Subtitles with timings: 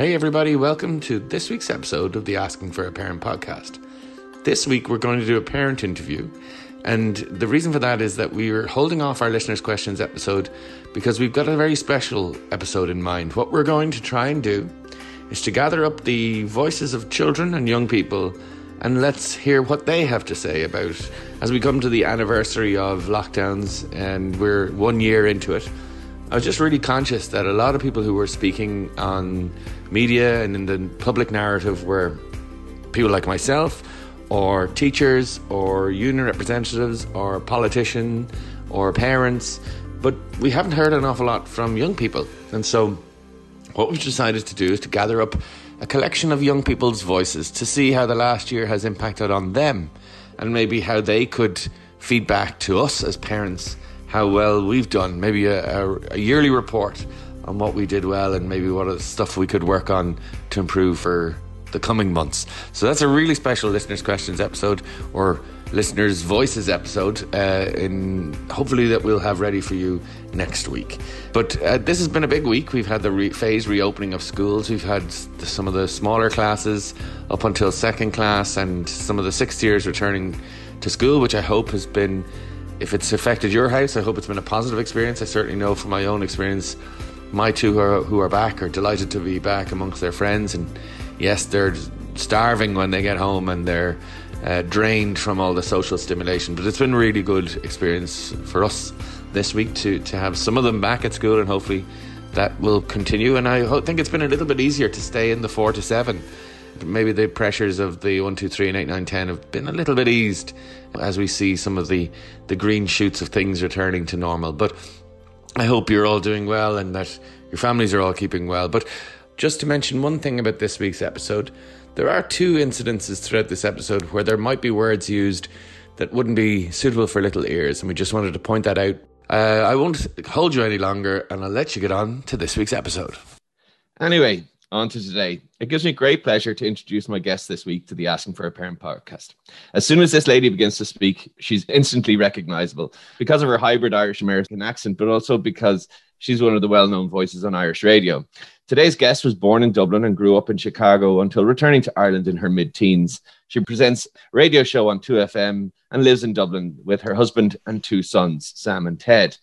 [0.00, 3.78] Hey, everybody, welcome to this week's episode of the Asking for a Parent podcast.
[4.44, 6.26] This week, we're going to do a parent interview.
[6.86, 10.48] And the reason for that is that we are holding off our listeners' questions episode
[10.94, 13.34] because we've got a very special episode in mind.
[13.34, 14.70] What we're going to try and do
[15.30, 18.32] is to gather up the voices of children and young people
[18.80, 20.96] and let's hear what they have to say about
[21.42, 25.68] as we come to the anniversary of lockdowns and we're one year into it.
[26.30, 29.52] I was just really conscious that a lot of people who were speaking on
[29.90, 32.10] media and in the public narrative where
[32.92, 33.82] people like myself,
[34.28, 38.30] or teachers, or union representatives, or politicians,
[38.70, 39.60] or parents,
[40.00, 42.26] but we haven't heard an awful lot from young people.
[42.52, 42.96] And so,
[43.74, 45.34] what we've decided to do is to gather up
[45.80, 49.52] a collection of young people's voices to see how the last year has impacted on
[49.52, 49.90] them
[50.38, 51.60] and maybe how they could
[51.98, 53.76] feed back to us as parents
[54.10, 55.20] how well we've done.
[55.20, 57.04] Maybe a, a, a yearly report
[57.44, 60.18] on what we did well and maybe what the stuff we could work on
[60.50, 61.36] to improve for
[61.72, 62.46] the coming months.
[62.72, 65.40] So that's a really special listeners' questions episode or
[65.72, 67.32] listeners' voices episode.
[67.34, 70.00] Uh, in hopefully that we'll have ready for you
[70.32, 70.98] next week.
[71.32, 72.72] But uh, this has been a big week.
[72.72, 74.68] We've had the re- phase reopening of schools.
[74.68, 76.94] We've had some of the smaller classes
[77.30, 80.40] up until second class, and some of the sixth years returning
[80.80, 82.24] to school, which I hope has been.
[82.80, 85.20] If it's affected your house, I hope it's been a positive experience.
[85.20, 86.76] I certainly know from my own experience
[87.32, 90.54] my two who are, who are back are delighted to be back amongst their friends.
[90.54, 90.78] And
[91.18, 91.74] yes, they're
[92.14, 93.96] starving when they get home and they're
[94.44, 96.54] uh, drained from all the social stimulation.
[96.54, 98.92] But it's been a really good experience for us
[99.32, 101.84] this week to, to have some of them back at school and hopefully
[102.32, 103.36] that will continue.
[103.36, 105.82] And I think it's been a little bit easier to stay in the four to
[105.82, 106.22] seven.
[106.84, 109.72] Maybe the pressures of the one, two, three, and eight, nine, ten have been a
[109.72, 110.54] little bit eased
[110.98, 112.10] as we see some of the,
[112.46, 114.52] the green shoots of things returning to normal.
[114.52, 114.74] But
[115.56, 117.18] I hope you're all doing well and that
[117.50, 118.68] your families are all keeping well.
[118.68, 118.86] But
[119.36, 121.50] just to mention one thing about this week's episode,
[121.96, 125.48] there are two incidences throughout this episode where there might be words used
[125.96, 128.96] that wouldn't be suitable for little ears, and we just wanted to point that out.
[129.28, 132.56] Uh, I won't hold you any longer, and I'll let you get on to this
[132.56, 133.16] week's episode.
[134.00, 135.40] Anyway, on to today.
[135.58, 138.46] It gives me great pleasure to introduce my guest this week to the Asking for
[138.46, 139.34] a Parent podcast.
[139.74, 143.94] As soon as this lady begins to speak, she's instantly recognizable because of her hybrid
[143.94, 145.88] Irish American accent, but also because
[146.18, 148.24] she's one of the well known voices on Irish radio.
[148.68, 152.28] Today's guest was born in Dublin and grew up in Chicago until returning to Ireland
[152.28, 153.20] in her mid teens.
[153.48, 157.82] She presents a radio show on 2FM and lives in Dublin with her husband and
[157.82, 159.36] two sons, Sam and Ted.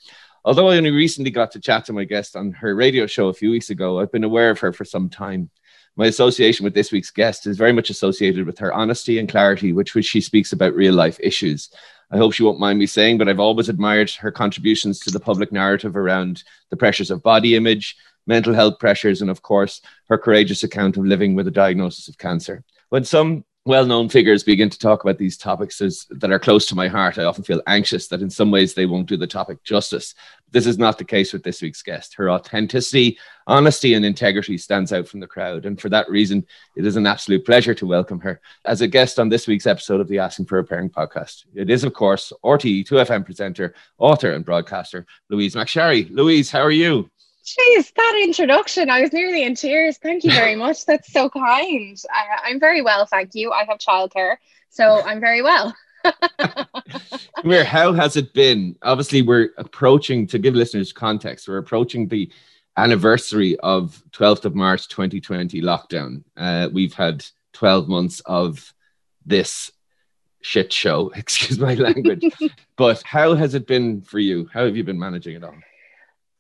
[0.46, 3.34] Although I only recently got to chat to my guest on her radio show a
[3.34, 5.50] few weeks ago, I've been aware of her for some time.
[5.96, 9.74] My association with this week's guest is very much associated with her honesty and clarity,
[9.74, 11.70] which, which she speaks about real life issues.
[12.12, 15.20] I hope she won't mind me saying, but I've always admired her contributions to the
[15.20, 17.98] public narrative around the pressures of body image,
[18.28, 22.18] mental health pressures, and of course, her courageous account of living with a diagnosis of
[22.18, 22.64] cancer.
[22.90, 25.78] When some well-known figures begin to talk about these topics
[26.10, 28.86] that are close to my heart, I often feel anxious that in some ways they
[28.86, 30.16] won't do the topic justice.
[30.52, 32.16] This is not the case with this week's guest.
[32.16, 36.46] Her authenticity, honesty, and integrity stands out from the crowd, and for that reason,
[36.78, 40.00] it is an absolute pleasure to welcome her as a guest on this week's episode
[40.00, 41.44] of the Asking for a Parent podcast.
[41.54, 46.10] It is, of course, RTE 2FM presenter, author, and broadcaster Louise McSharry.
[46.10, 47.12] Louise, how are you?
[47.48, 49.98] Jeez, that introduction, I was nearly in tears.
[49.98, 50.86] Thank you very much.
[50.86, 51.98] That's so kind.
[52.12, 53.54] I, am very well, thank you.
[53.54, 54.36] I have childcare,
[54.70, 55.74] so I'm very well.
[57.44, 58.76] Where, how has it been?
[58.82, 62.30] Obviously, we're approaching, to give listeners context, we're approaching the
[62.76, 66.24] anniversary of 12th of March 2020 lockdown.
[66.36, 68.74] Uh, we've had 12 months of
[69.26, 69.72] this
[70.42, 72.26] shit show, excuse my language.
[72.76, 74.50] but how has it been for you?
[74.52, 75.56] How have you been managing it all?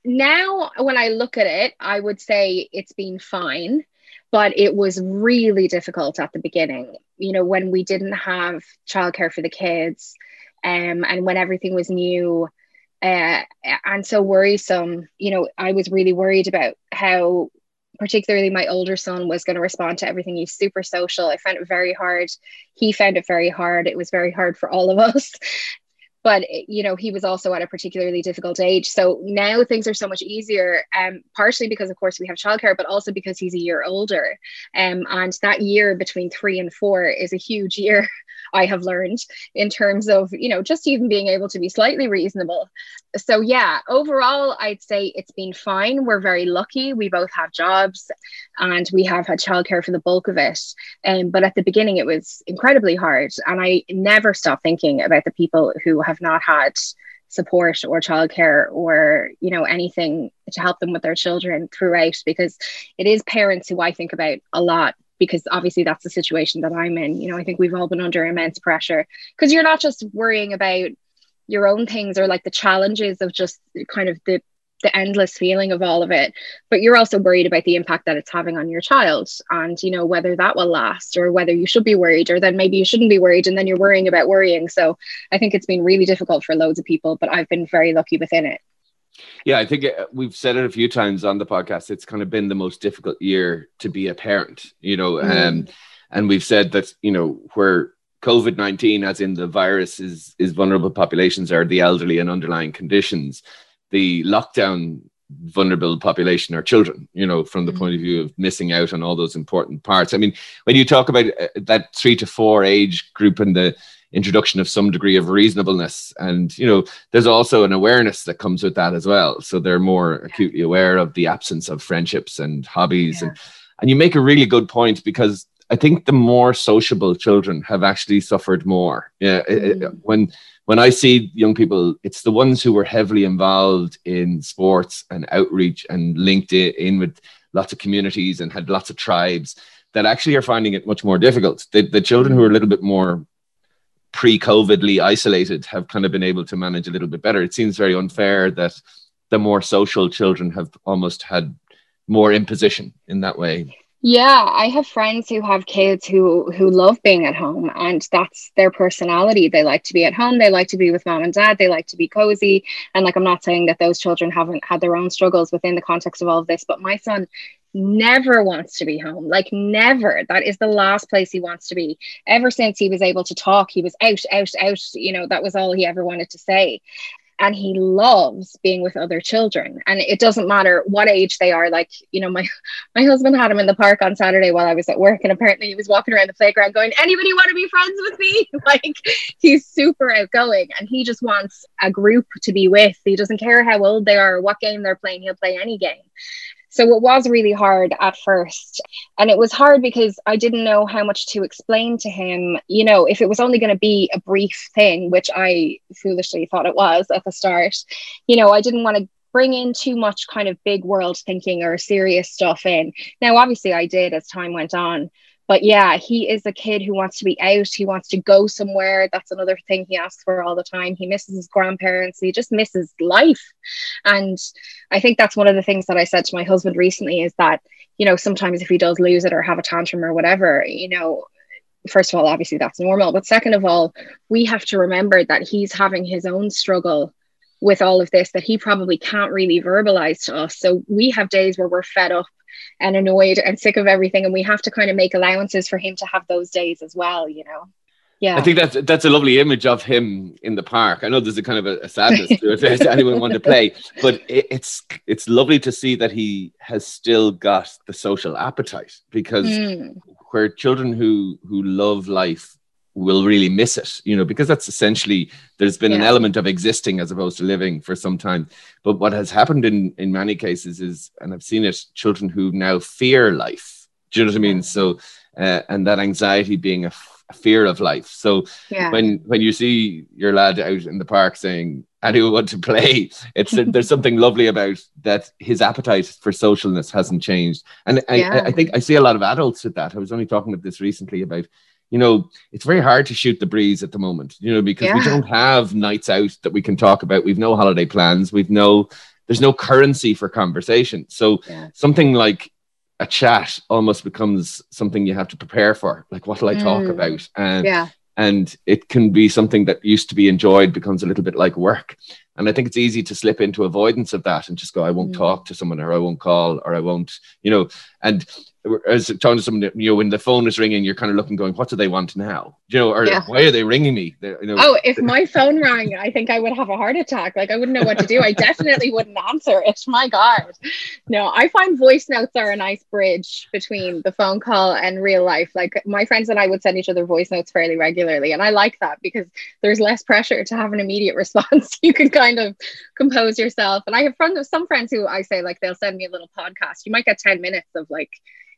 [0.05, 3.83] Now when I look at it, I would say it's been fine,
[4.31, 6.95] but it was really difficult at the beginning.
[7.17, 10.15] You know, when we didn't have childcare for the kids,
[10.63, 12.47] um, and when everything was new,
[13.01, 13.41] uh,
[13.85, 15.07] and so worrisome.
[15.17, 17.49] You know, I was really worried about how,
[17.99, 20.35] particularly my older son, was going to respond to everything.
[20.35, 21.27] He's super social.
[21.27, 22.29] I found it very hard.
[22.73, 23.87] He found it very hard.
[23.87, 25.33] It was very hard for all of us
[26.27, 28.89] but you know he was also at a particularly difficult age.
[28.89, 32.75] So now things are so much easier um partially because of course we have childcare
[32.75, 34.37] but also because he's a year older.
[34.75, 38.09] Um and that year between 3 and 4 is a huge year
[38.53, 39.19] I have learned
[39.55, 42.69] in terms of, you know, just even being able to be slightly reasonable.
[43.15, 46.05] So, yeah, overall, I'd say it's been fine.
[46.05, 46.93] We're very lucky.
[46.93, 48.09] We both have jobs
[48.59, 50.59] and we have had childcare for the bulk of it.
[51.05, 53.31] Um, but at the beginning, it was incredibly hard.
[53.45, 56.73] And I never stop thinking about the people who have not had
[57.29, 62.57] support or childcare or you know anything to help them with their children throughout because
[62.97, 66.73] it is parents who I think about a lot because obviously that's the situation that
[66.73, 67.21] I'm in.
[67.21, 70.53] You know, I think we've all been under immense pressure because you're not just worrying
[70.53, 70.89] about
[71.47, 73.59] your own things or like the challenges of just
[73.93, 74.41] kind of the
[74.83, 76.35] the endless feeling of all of it
[76.69, 79.27] but you're also worried about the impact that it's having on your child.
[79.49, 82.57] And you know whether that will last or whether you should be worried or then
[82.57, 84.69] maybe you shouldn't be worried and then you're worrying about worrying.
[84.69, 84.97] So
[85.31, 88.17] i think it's been really difficult for loads of people but i've been very lucky
[88.17, 88.61] within it
[89.45, 91.89] yeah, I think uh, we've said it a few times on the podcast.
[91.89, 95.47] It's kind of been the most difficult year to be a parent, you know, mm.
[95.47, 95.67] um,
[96.11, 100.51] and we've said that you know where COVID nineteen, as in the virus, is is
[100.51, 103.43] vulnerable populations are the elderly and underlying conditions.
[103.91, 107.07] The lockdown vulnerable population are children.
[107.13, 107.77] You know, from the mm.
[107.77, 110.13] point of view of missing out on all those important parts.
[110.13, 110.33] I mean,
[110.63, 113.75] when you talk about uh, that three to four age group and the
[114.13, 116.13] introduction of some degree of reasonableness.
[116.17, 119.41] And you know there's also an awareness that comes with that as well.
[119.41, 123.21] So they're more acutely aware of the absence of friendships and hobbies.
[123.21, 123.29] Yeah.
[123.29, 123.39] and
[123.79, 127.83] and you make a really good point because i think the more sociable children have
[127.83, 129.11] actually suffered more.
[129.19, 129.83] Yeah mm.
[129.83, 130.31] it, when
[130.65, 135.27] when i see young people it's the ones who were heavily involved in sports and
[135.31, 137.19] outreach and linked in with
[137.53, 139.55] lots of communities and had lots of tribes
[139.93, 141.65] that actually are finding it much more difficult.
[141.71, 143.25] The, the children who are a little bit more
[144.11, 147.41] pre-COVIDly isolated have kind of been able to manage a little bit better.
[147.41, 148.79] It seems very unfair that
[149.29, 151.55] the more social children have almost had
[152.07, 153.75] more imposition in that way.
[154.01, 158.51] Yeah, I have friends who have kids who who love being at home and that's
[158.55, 159.49] their personality.
[159.49, 161.67] They like to be at home, they like to be with mom and dad, they
[161.67, 162.63] like to be cozy.
[162.93, 165.81] And like I'm not saying that those children haven't had their own struggles within the
[165.81, 167.27] context of all of this, but my son
[167.77, 169.27] never wants to be home.
[169.27, 170.23] Like never.
[170.27, 171.97] That is the last place he wants to be.
[172.25, 174.79] Ever since he was able to talk he was out out out.
[174.93, 176.81] You know that was all he ever wanted to say.
[177.39, 179.79] And he loves being with other children.
[179.85, 181.69] And it doesn't matter what age they are.
[181.69, 182.47] Like you know my
[182.95, 185.21] my husband had him in the park on saturday while i was at work.
[185.23, 188.19] And apparently he was walking around the playground going anybody want to be friends with
[188.19, 188.49] me?
[188.65, 188.95] Like
[189.39, 190.69] he's super outgoing.
[190.79, 192.97] And he just wants a group to be with.
[193.05, 195.21] He doesn't care how old they are or what game they're playing.
[195.21, 196.01] He'll play any game
[196.77, 198.81] so it was really hard at first.
[199.17, 202.59] And it was hard because I didn't know how much to explain to him.
[202.67, 206.47] You know, if it was only going to be a brief thing, which I foolishly
[206.49, 207.75] thought it was at the start,
[208.27, 211.63] you know, I didn't want to bring in too much kind of big world thinking
[211.63, 212.93] or serious stuff in.
[213.21, 215.09] Now, obviously, I did as time went on
[215.47, 217.67] but yeah, he is a kid who wants to be out.
[217.67, 219.07] He wants to go somewhere.
[219.11, 220.95] That's another thing he asks for all the time.
[220.95, 222.19] He misses his grandparents.
[222.19, 223.41] He just misses life.
[224.03, 224.37] And
[224.91, 227.33] I think that's one of the things that I said to my husband recently is
[227.37, 227.61] that,
[227.97, 230.89] you know, sometimes if he does lose it or have a tantrum or whatever, you
[230.89, 231.23] know,
[231.89, 233.13] first of all, obviously that's normal.
[233.13, 233.93] But second of all,
[234.27, 237.13] we have to remember that he's having his own struggle
[237.61, 240.57] with all of this that he probably can't really verbalize to us.
[240.57, 242.27] So we have days where we're fed up
[242.79, 244.25] and annoyed and sick of everything.
[244.25, 246.95] And we have to kind of make allowances for him to have those days as
[246.95, 247.69] well you know?
[248.19, 248.37] Yeah.
[248.37, 251.03] I think that's that's a lovely image of him in the park.
[251.03, 253.39] I know there's a kind of a, a sadness to it if anyone want to
[253.39, 258.35] play but it, it's it's lovely to see that he has still got the social
[258.35, 259.95] appetite because mm.
[260.31, 262.56] where children who who love life
[262.97, 265.97] will really miss it, you know, because that's essentially there's been yeah.
[265.97, 268.49] an element of existing as opposed to living for some time.
[268.83, 272.51] But what has happened in in many cases is, and I've seen it, children who
[272.51, 273.87] now fear life.
[274.11, 274.63] Do you know what I mean?
[274.63, 274.99] So,
[275.37, 278.07] uh, and that anxiety being a, f- a fear of life.
[278.07, 278.89] So yeah.
[278.89, 282.57] when when you see your lad out in the park saying, "I do want to
[282.57, 285.29] play," it's there's something lovely about that.
[285.37, 288.33] His appetite for socialness hasn't changed, and I, yeah.
[288.33, 289.95] I, I think I see a lot of adults with that.
[289.95, 291.45] I was only talking about this recently about
[291.89, 294.87] you know, it's very hard to shoot the breeze at the moment, you know, because
[294.87, 294.95] yeah.
[294.95, 297.23] we don't have nights out that we can talk about.
[297.23, 298.33] We've no holiday plans.
[298.33, 298.89] We've no,
[299.27, 301.05] there's no currency for conversation.
[301.09, 301.69] So yeah.
[301.73, 302.51] something like
[302.99, 306.05] a chat almost becomes something you have to prepare for.
[306.11, 306.89] Like, what will I talk mm.
[306.89, 307.27] about?
[307.35, 307.87] And yeah.
[308.17, 311.55] and it can be something that used to be enjoyed becomes a little bit like
[311.55, 311.95] work.
[312.35, 314.91] And I think it's easy to slip into avoidance of that and just go, I
[314.91, 315.17] won't mm.
[315.17, 317.69] talk to someone or I won't call or I won't, you know,
[318.01, 318.25] and
[318.87, 321.35] as talking to someone, you know, when the phone is ringing, you're kind of looking,
[321.35, 323.23] going, "What do they want now?" You know, or yeah.
[323.27, 324.15] why are they ringing me?
[324.21, 327.35] you know, oh, if my phone rang, I think I would have a heart attack.
[327.35, 328.19] Like I wouldn't know what to do.
[328.21, 329.83] I definitely wouldn't answer it.
[329.87, 330.51] My God,
[331.07, 331.31] no.
[331.33, 335.51] I find voice notes are a nice bridge between the phone call and real life.
[335.55, 338.49] Like my friends and I would send each other voice notes fairly regularly, and I
[338.49, 339.27] like that because
[339.61, 341.77] there's less pressure to have an immediate response.
[341.81, 342.55] you can kind of
[342.95, 343.83] compose yourself.
[343.87, 346.29] And I have friends, some friends who I say like they'll send me a little
[346.37, 346.85] podcast.
[346.85, 348.11] You might get ten minutes of like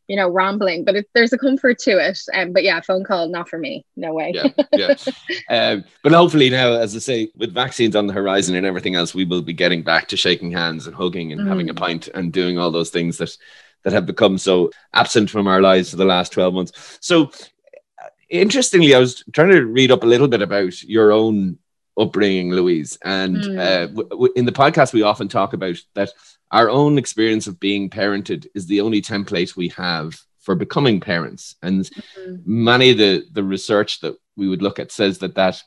[0.09, 2.19] you know, rambling, but it, there's a comfort to it.
[2.33, 3.85] Um, but yeah, phone call, not for me.
[3.95, 4.33] No way.
[4.33, 4.95] yeah, yeah.
[5.49, 9.13] Um, but hopefully now, as I say, with vaccines on the horizon and everything else,
[9.13, 11.47] we will be getting back to shaking hands and hugging and mm.
[11.47, 11.77] having a mm.
[11.77, 13.37] pint and doing all those things that
[13.83, 16.97] that have become so absent from our lives for the last 12 months.
[17.01, 17.31] So
[18.29, 21.59] interestingly, I was trying to read up a little bit about your own
[21.97, 22.97] upbringing, Louise.
[23.03, 23.59] And mm.
[23.59, 26.11] uh, w- w- in the podcast, we often talk about that
[26.51, 31.55] our own experience of being parented is the only template we have for becoming parents.
[31.61, 32.35] And mm-hmm.
[32.45, 35.61] many of the, the research that we would look at says that that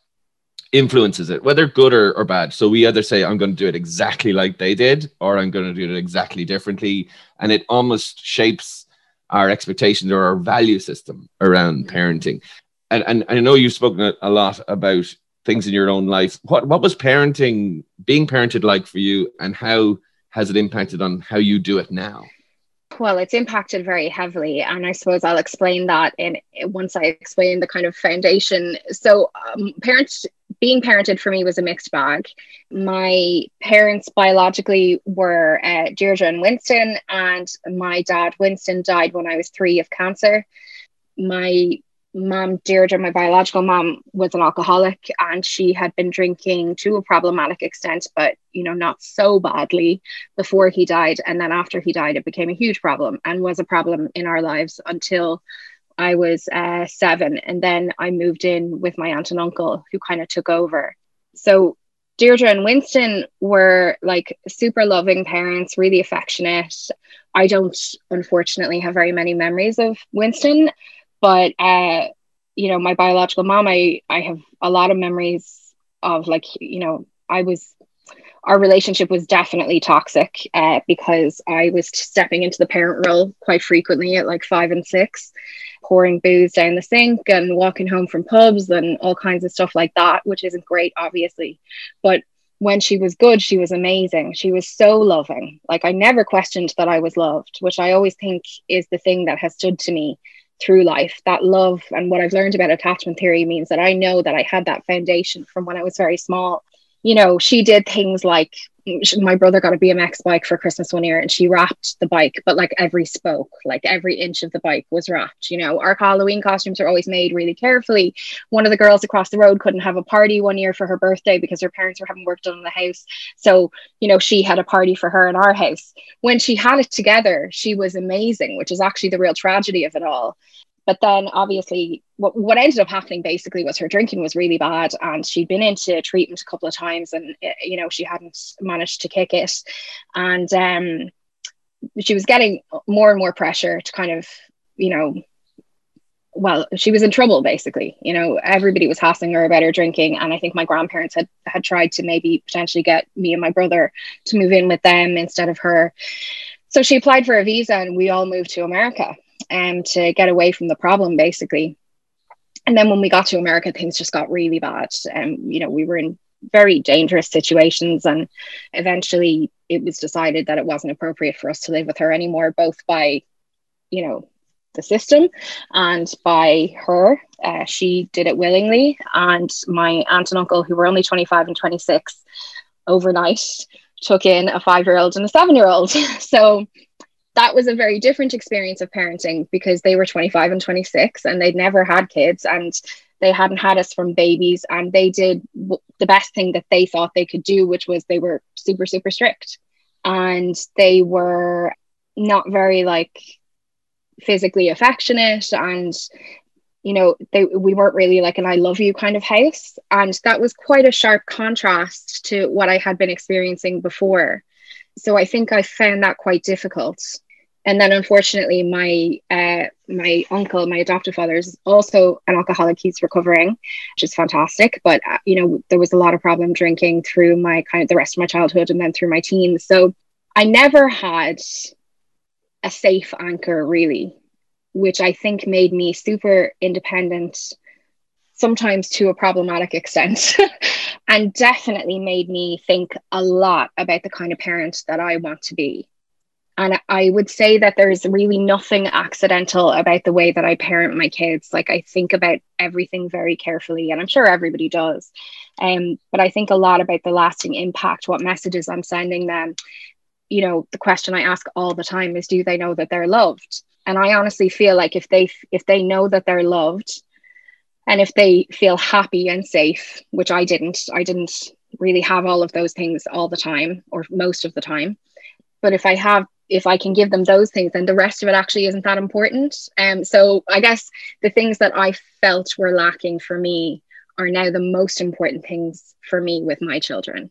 [0.73, 2.53] influences it, whether good or, or bad.
[2.53, 5.51] So we either say, I'm going to do it exactly like they did, or I'm
[5.51, 7.11] going to do it exactly differently.
[7.39, 8.87] And it almost shapes
[9.29, 11.97] our expectations or our value system around mm-hmm.
[11.97, 12.43] parenting.
[12.91, 16.39] And, and I know you've spoken a lot about things in your own life.
[16.43, 19.99] What what was parenting, being parented like for you, and how
[20.33, 22.25] has it impacted on how you do it now?
[22.99, 27.61] Well, it's impacted very heavily, and I suppose I'll explain that in once I explain
[27.61, 28.77] the kind of foundation.
[28.91, 30.27] So, um, parents
[30.61, 32.29] being parented for me was a mixed bag.
[32.71, 39.37] My parents biologically were uh, Deirdre and Winston, and my dad Winston died when I
[39.37, 40.47] was three of cancer.
[41.17, 41.79] My
[42.15, 47.03] mom, Deirdre, my biological mom, was an alcoholic and she had been drinking to a
[47.03, 50.03] problematic extent, but you know, not so badly
[50.37, 51.19] before he died.
[51.27, 54.27] And then after he died, it became a huge problem and was a problem in
[54.27, 55.43] our lives until
[55.97, 57.39] I was uh, seven.
[57.39, 60.97] And then I moved in with my aunt and uncle who kind of took over.
[61.35, 61.77] So
[62.19, 66.75] Deirdre and Winston were like super loving parents, really affectionate.
[67.35, 67.77] I don't
[68.11, 70.71] unfortunately have very many memories of Winston
[71.23, 72.09] but uh,
[72.55, 76.81] you know, my biological mom, I I have a lot of memories of like, you
[76.81, 77.75] know, I was
[78.45, 83.63] our relationship was definitely toxic uh, because I was stepping into the parent role quite
[83.63, 85.33] frequently at like five and six,
[85.85, 89.77] pouring booze down the sink and walking home from pubs and all kinds of stuff
[89.77, 91.61] like that, which isn't great, obviously.
[92.03, 92.23] But
[92.59, 94.35] when she was good, she was amazing.
[94.35, 95.61] She was so loving.
[95.69, 99.27] Like I never questioned that I was loved, which I always think is the thing
[99.27, 100.19] that has stood to me
[100.61, 101.21] through life.
[101.27, 104.43] That love and what I've learned about attachment theory means that I know that I
[104.43, 106.65] had that foundation from when I was very small.
[107.03, 108.55] You know, she did things like
[109.19, 112.43] my brother got a BMX bike for Christmas one year and she wrapped the bike,
[112.45, 115.51] but like every spoke, like every inch of the bike was wrapped.
[115.51, 118.15] You know, our Halloween costumes are always made really carefully.
[118.51, 120.97] One of the girls across the road couldn't have a party one year for her
[120.97, 123.05] birthday because her parents were having work done in the house.
[123.37, 123.71] So,
[124.01, 125.95] you know, she had a party for her in our house.
[126.21, 129.95] When she had it together, she was amazing, which is actually the real tragedy of
[129.95, 130.37] it all
[130.87, 134.93] but then obviously what, what ended up happening basically was her drinking was really bad
[135.01, 138.39] and she'd been into treatment a couple of times and eh, you know she hadn't
[138.61, 139.53] managed to kick it.
[140.15, 141.11] And um,
[142.01, 144.27] she was getting more and more pressure to kind of
[144.77, 145.23] you know
[146.35, 147.97] well she was in trouble basically.
[148.03, 151.29] You know everybody was hassling her about her drinking and i think my grandparents had
[151.47, 153.93] had tried to maybe potentially get me and my brother
[154.27, 155.93] to move in with them instead of her.
[156.71, 159.15] So she applied for a visa and we all moved to america
[159.53, 161.77] um, to get away from the problem, basically.
[162.67, 164.89] And then when we got to America, things just got really bad.
[165.13, 166.19] And, um, you know, we were in
[166.53, 168.07] very dangerous situations.
[168.07, 168.29] And
[168.73, 172.53] eventually it was decided that it wasn't appropriate for us to live with her anymore,
[172.57, 173.23] both by,
[173.91, 174.29] you know,
[174.75, 175.29] the system
[175.73, 177.21] and by her.
[177.43, 178.99] Uh, she did it willingly.
[179.13, 182.23] And my aunt and uncle, who were only 25 and 26,
[182.87, 183.45] overnight
[184.01, 185.91] took in a five year old and a seven year old.
[186.21, 186.67] so
[187.35, 191.41] that was a very different experience of parenting because they were 25 and 26 and
[191.41, 192.73] they'd never had kids and
[193.21, 196.87] they hadn't had us from babies and they did w- the best thing that they
[196.87, 199.59] thought they could do which was they were super super strict.
[200.05, 201.75] And they were
[202.17, 203.19] not very like
[204.21, 205.95] physically affectionate and
[206.83, 209.79] you know they we weren't really like an i love you kind of house.
[209.91, 214.43] And that was quite a sharp contrast to what i had been experiencing before
[214.97, 216.99] so I think I found that quite difficult.
[217.65, 222.79] And then, unfortunately, my uh, my uncle, my adoptive father, is also an alcoholic.
[222.81, 224.81] He's recovering, which is fantastic.
[224.83, 227.89] But uh, you know, there was a lot of problem drinking through my kind of
[227.89, 229.65] the rest of my childhood, and then through my teens.
[229.65, 229.95] So
[230.35, 231.39] I never had
[232.65, 234.17] a safe anchor, really,
[234.73, 237.39] which I think made me super independent,
[238.43, 240.37] sometimes to a problematic extent.
[241.09, 245.43] and definitely made me think a lot about the kind of parent that I want
[245.43, 245.89] to be.
[246.59, 250.97] And I would say that there's really nothing accidental about the way that I parent
[250.97, 251.51] my kids.
[251.53, 255.11] Like I think about everything very carefully, and I'm sure everybody does.
[255.59, 259.55] Um, but I think a lot about the lasting impact, what messages I'm sending them.
[260.29, 263.07] You know, the question I ask all the time is do they know that they're
[263.07, 263.63] loved?
[263.87, 267.03] and i honestly feel like if they if they know that they're loved
[267.87, 272.43] and if they feel happy and safe which i didn't i didn't really have all
[272.43, 274.97] of those things all the time or most of the time.
[275.61, 278.29] But if i have if i can give them those things then the rest of
[278.29, 279.57] it actually isn't that important.
[279.79, 280.91] Um so i guess
[281.23, 283.83] the things that i felt were lacking for me
[284.19, 287.31] are now the most important things for me with my children.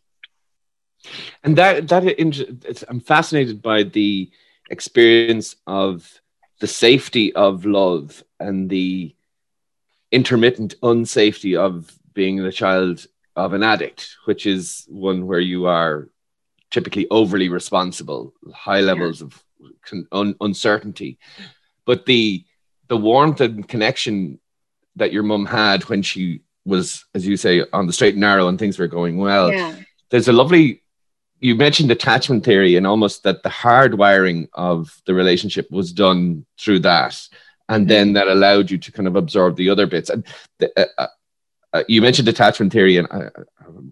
[1.44, 4.32] And that that i'm fascinated by the
[4.70, 6.22] experience of
[6.60, 9.14] the safety of love and the
[10.12, 16.10] intermittent unsafety of being the child of an addict, which is one where you are
[16.70, 19.42] typically overly responsible, high levels of
[20.12, 21.18] un- uncertainty.
[21.86, 22.46] But the
[22.88, 24.40] the warmth and connection
[24.98, 28.50] that your mum had when she was, as you say, on the straight and narrow
[28.50, 29.52] and things were going well.
[29.52, 29.76] Yeah.
[30.10, 30.82] There's a lovely
[31.40, 36.80] you mentioned attachment theory and almost that the hardwiring of the relationship was done through
[36.80, 37.28] that
[37.72, 40.26] and then that allowed you to kind of absorb the other bits and
[40.60, 41.08] the, uh, uh,
[41.74, 43.30] uh, you mentioned attachment theory and I,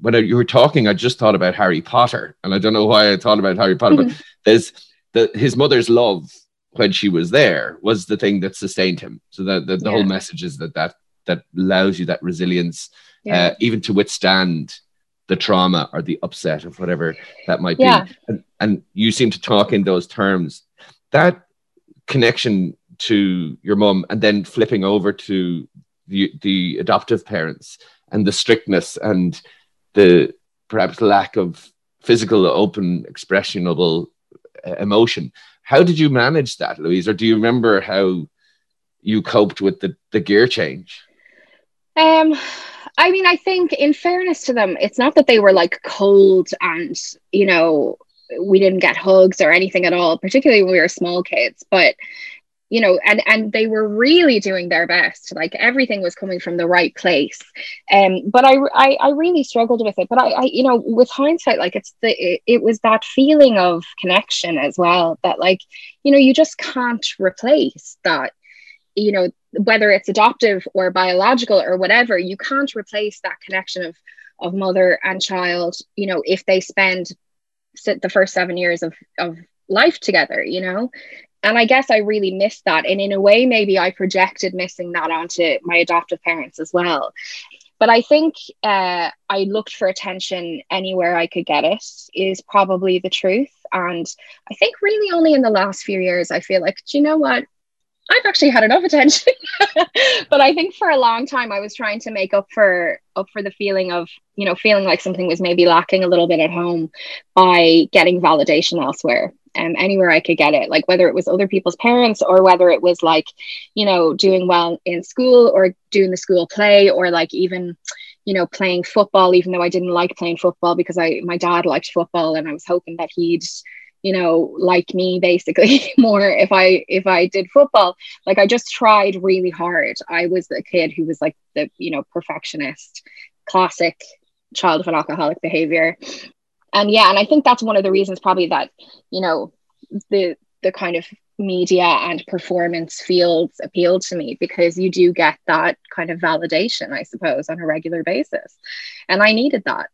[0.02, 3.12] when you were talking i just thought about harry potter and i don't know why
[3.12, 4.10] i thought about harry potter mm-hmm.
[4.10, 4.74] but there's
[5.14, 6.30] the his mother's love
[6.72, 9.92] when she was there was the thing that sustained him so that the, the yeah.
[9.92, 10.96] whole message is that that
[11.26, 12.90] that allows you that resilience
[13.24, 13.48] yeah.
[13.48, 14.80] uh, even to withstand
[15.28, 17.16] the trauma or the upset of whatever
[17.48, 18.04] that might yeah.
[18.04, 20.64] be and, and you seem to talk in those terms
[21.12, 21.46] that
[22.08, 25.68] connection to your mum and then flipping over to
[26.08, 27.78] the, the adoptive parents
[28.12, 29.42] and the strictness and
[29.94, 30.34] the
[30.68, 34.08] perhaps lack of physical open expressionable
[34.66, 35.32] uh, emotion.
[35.64, 37.08] How did you manage that louise?
[37.08, 38.28] Or do you remember how
[39.02, 41.02] you coped with the, the gear change?
[41.96, 42.36] Um
[42.98, 46.50] i mean i think in fairness to them it's not that they were like cold
[46.62, 46.96] and
[47.32, 47.98] you know
[48.42, 51.96] we didn't get hugs or anything at all particularly when we were small kids but
[52.70, 56.58] you know and and they were really doing their best like everything was coming from
[56.58, 57.40] the right place.
[57.92, 60.08] Um but i i, I really struggled with it.
[60.10, 63.58] But I, I you know with hindsight like it's the it, it was that feeling
[63.58, 65.60] of connection as well that like
[66.04, 68.34] you know you just can't replace that
[68.96, 73.96] you know whether it's adoptive or biological or whatever you can't replace that connection of
[74.40, 77.08] of mother and child you know if they spend
[77.86, 80.92] the first seven years of of life together you know
[81.44, 82.86] and I guess I really missed that.
[82.86, 87.14] And in a way, maybe I projected missing that onto my adoptive parents as well.
[87.80, 93.00] But I think uh, I looked for attention anywhere I could get it, is probably
[93.00, 93.52] the truth.
[93.72, 94.06] And
[94.52, 97.18] I think really only in the last few years, I feel like, do you know
[97.18, 97.46] what?
[98.12, 99.34] I've actually had enough attention.
[100.30, 103.28] but I think for a long time I was trying to make up for up
[103.32, 106.40] for the feeling of, you know, feeling like something was maybe lacking a little bit
[106.40, 106.90] at home
[107.36, 111.48] by getting validation elsewhere um, anywhere I could get it, like whether it was other
[111.48, 113.26] people's parents or whether it was like,
[113.76, 117.78] you know, doing well in school or doing the school play or like even,
[118.26, 121.66] you know, playing football, even though I didn't like playing football because I my dad
[121.66, 123.44] liked football and I was hoping that he'd,
[124.02, 127.96] you know, like me basically more if I if I did football.
[128.26, 129.96] Like I just tried really hard.
[130.08, 133.04] I was a kid who was like the, you know, perfectionist,
[133.46, 134.00] classic
[134.56, 135.96] child of an alcoholic behavior
[136.74, 138.70] and yeah and i think that's one of the reasons probably that
[139.12, 139.52] you know
[140.10, 141.06] the the kind of
[141.38, 146.92] media and performance fields appeal to me because you do get that kind of validation
[146.92, 148.58] i suppose on a regular basis.
[149.08, 149.88] And i needed that.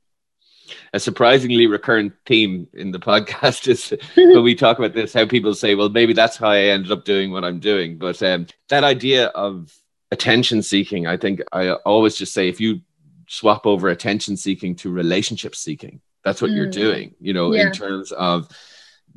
[0.93, 5.53] A surprisingly recurrent theme in the podcast is when we talk about this how people
[5.53, 7.97] say well maybe that's how i ended up doing what i'm doing.
[7.97, 9.71] But um, that idea of
[10.11, 12.79] attention seeking i think i always just say if you
[13.27, 16.57] swap over attention seeking to relationship seeking that's what mm.
[16.57, 17.67] you're doing, you know, yeah.
[17.67, 18.49] in terms of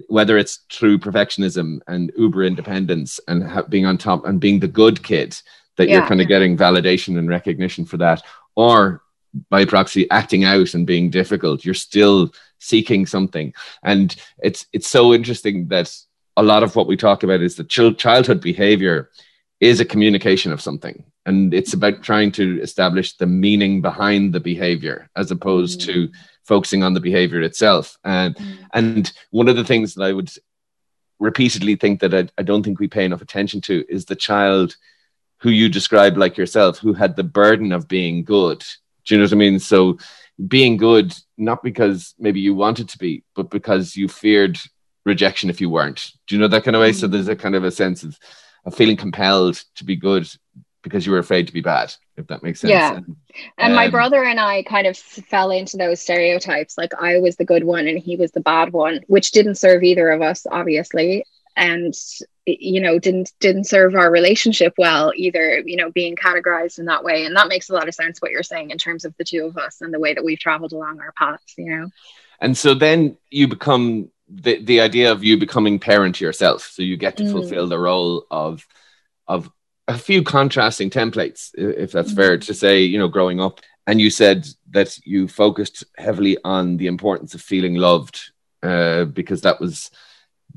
[0.07, 4.69] whether it's through perfectionism and uber independence and ha- being on top and being the
[4.69, 5.37] good kid
[5.77, 5.97] that yeah.
[5.97, 8.23] you're kind of getting validation and recognition for that,
[8.55, 9.03] or
[9.49, 13.53] by proxy acting out and being difficult, you're still seeking something.
[13.83, 15.93] And it's it's so interesting that
[16.37, 19.11] a lot of what we talk about is that ch- childhood behavior
[19.61, 24.41] is a communication of something and it's about trying to establish the meaning behind the
[24.41, 25.85] behavior as opposed mm.
[25.85, 26.09] to
[26.49, 27.97] focusing on the behavior itself.
[28.03, 28.59] And mm.
[28.73, 30.31] and one of the things that I would
[31.21, 34.77] repeatedly think that I, I don't think we pay enough attention to is the child
[35.41, 38.65] who you describe like yourself, who had the burden of being good.
[39.05, 39.59] Do you know what I mean?
[39.59, 39.99] So
[40.49, 44.59] being good, not because maybe you wanted to be, but because you feared
[45.05, 46.13] rejection if you weren't.
[46.27, 46.91] Do you know that kind of way?
[46.91, 47.01] Mm.
[47.01, 48.19] So there's a kind of a sense of,
[48.65, 50.29] of feeling compelled to be good
[50.83, 52.71] because you were afraid to be bad, if that makes sense.
[52.71, 52.97] Yeah.
[52.97, 53.17] And,
[53.59, 56.79] and um, my brother and I kind of fell into those stereotypes.
[56.79, 59.83] Like I was the good one and he was the bad one, which didn't serve
[59.83, 61.25] either of us, obviously.
[61.57, 61.95] and
[62.47, 67.05] you know didn't didn't serve our relationship well either you know being categorized in that
[67.05, 69.25] way and that makes a lot of sense what you're saying in terms of the
[69.25, 71.91] two of us and the way that we've traveled along our paths you know
[72.41, 76.97] and so then you become the, the idea of you becoming parent yourself so you
[76.97, 77.33] get to mm.
[77.33, 78.67] fulfill the role of
[79.27, 79.51] of
[79.89, 82.17] a few contrasting templates if that's mm.
[82.17, 86.77] fair to say you know growing up and you said that you focused heavily on
[86.77, 88.31] the importance of feeling loved
[88.63, 89.91] uh, because that was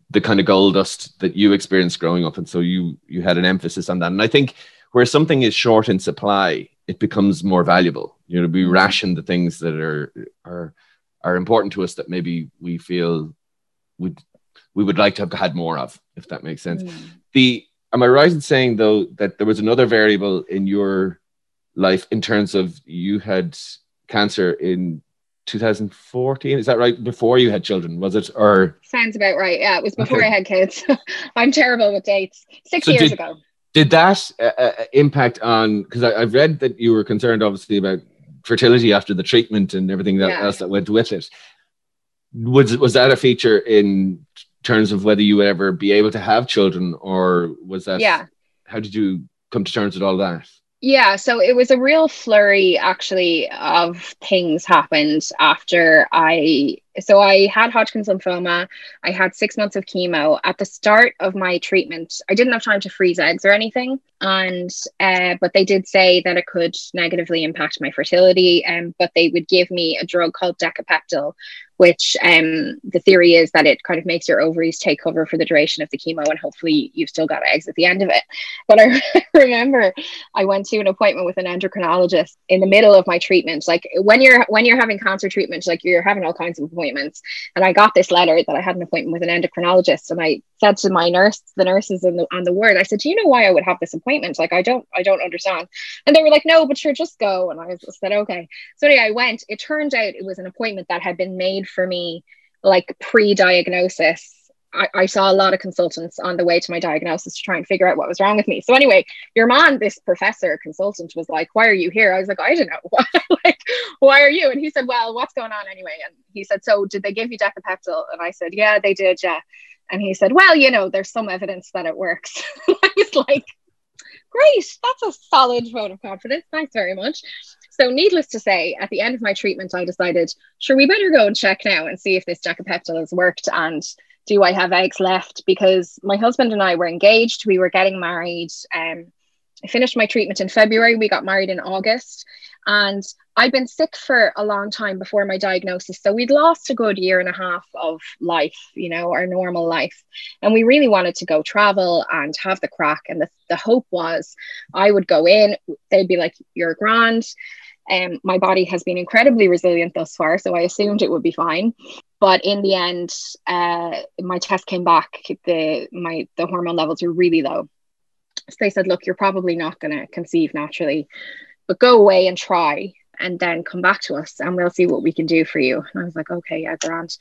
[0.09, 3.37] the kind of gold dust that you experienced growing up and so you you had
[3.37, 4.55] an emphasis on that and i think
[4.91, 8.71] where something is short in supply it becomes more valuable you know we mm.
[8.71, 10.11] ration the things that are
[10.43, 10.73] are
[11.23, 13.33] are important to us that maybe we feel
[13.97, 14.19] would
[14.73, 16.93] we would like to have had more of if that makes sense mm.
[17.31, 21.19] the am i right in saying though that there was another variable in your
[21.75, 23.57] life in terms of you had
[24.07, 25.01] cancer in
[25.47, 27.03] 2014 is that right?
[27.03, 28.29] Before you had children was it?
[28.35, 29.59] Or sounds about right.
[29.59, 30.27] Yeah it was before okay.
[30.27, 30.83] i had kids.
[31.35, 32.45] I'm terrible with dates.
[32.65, 33.37] Six so years did, ago.
[33.73, 37.99] did that uh, uh impact on because i've read that you were concerned obviously about
[38.43, 40.43] fertility after the treatment and everything that yeah.
[40.43, 41.29] else that went with it.
[42.33, 44.25] Was was that a feature in
[44.63, 48.25] terms of whether you would ever be able to have children or was that yeah
[48.65, 50.47] how did you come to terms with all that
[50.83, 57.47] yeah, so it was a real flurry actually of things happened after I so I
[57.47, 58.67] had Hodgkin's lymphoma.
[59.03, 60.39] I had six months of chemo.
[60.43, 63.99] At the start of my treatment, I didn't have time to freeze eggs or anything,
[64.21, 68.65] and uh, but they did say that it could negatively impact my fertility.
[68.65, 71.33] Um, but they would give me a drug called Decapeptyl,
[71.81, 75.35] which um, the theory is that it kind of makes your ovaries take cover for
[75.35, 78.09] the duration of the chemo and hopefully you've still got eggs at the end of
[78.09, 78.21] it.
[78.67, 79.01] But I
[79.33, 79.91] remember
[80.35, 83.67] I went to an appointment with an endocrinologist in the middle of my treatment.
[83.67, 87.21] Like when you're when you're having cancer treatment, like you're having all kinds of appointments.
[87.55, 90.43] And I got this letter that I had an appointment with an endocrinologist and I
[90.61, 93.15] said to my nurse, the nurses in the, on the ward, I said, do you
[93.15, 94.37] know why I would have this appointment?
[94.39, 95.67] Like, I don't, I don't understand.
[96.05, 97.49] And they were like, no, but sure, just go.
[97.49, 98.47] And I said, okay.
[98.77, 101.67] So anyway, I went, it turned out it was an appointment that had been made
[101.71, 102.23] for me
[102.63, 104.37] like pre-diagnosis
[104.73, 107.57] I, I, saw a lot of consultants on the way to my diagnosis to try
[107.57, 108.61] and figure out what was wrong with me.
[108.61, 109.05] So anyway,
[109.35, 112.55] your man, this professor consultant, was like, "Why are you here?" I was like, "I
[112.55, 112.99] don't know.
[113.43, 113.59] like,
[113.99, 116.85] why are you?" And he said, "Well, what's going on anyway?" And he said, "So
[116.85, 119.19] did they give you decapeptyl?" And I said, "Yeah, they did.
[119.21, 119.41] Yeah."
[119.91, 122.41] And he said, Well, you know, there's some evidence that it works.
[122.69, 123.45] I was like,
[124.29, 126.45] Great, that's a solid vote of confidence.
[126.51, 127.21] Thanks very much.
[127.81, 131.09] So, needless to say, at the end of my treatment, I decided, sure, we better
[131.09, 133.81] go and check now and see if this decapeptyl has worked and
[134.27, 135.41] do I have eggs left?
[135.47, 138.51] Because my husband and I were engaged, we were getting married.
[138.71, 139.07] Um,
[139.63, 142.23] I finished my treatment in February, we got married in August.
[142.67, 143.01] And
[143.35, 145.99] I'd been sick for a long time before my diagnosis.
[146.03, 149.67] So we'd lost a good year and a half of life, you know, our normal
[149.67, 150.03] life.
[150.43, 153.01] And we really wanted to go travel and have the crack.
[153.09, 154.35] And the, the hope was
[154.71, 155.57] I would go in,
[155.89, 157.25] they'd be like, You're grand.
[157.89, 161.31] Um, my body has been incredibly resilient thus far, so I assumed it would be
[161.31, 161.73] fine.
[162.19, 163.13] But in the end,
[163.47, 165.09] uh, my test came back.
[165.45, 167.67] The my the hormone levels were really low.
[168.49, 171.07] So they said, "Look, you're probably not going to conceive naturally,
[171.67, 175.03] but go away and try and then come back to us and we'll see what
[175.03, 175.77] we can do for you.
[175.93, 177.17] And I was like, okay, yeah, grand.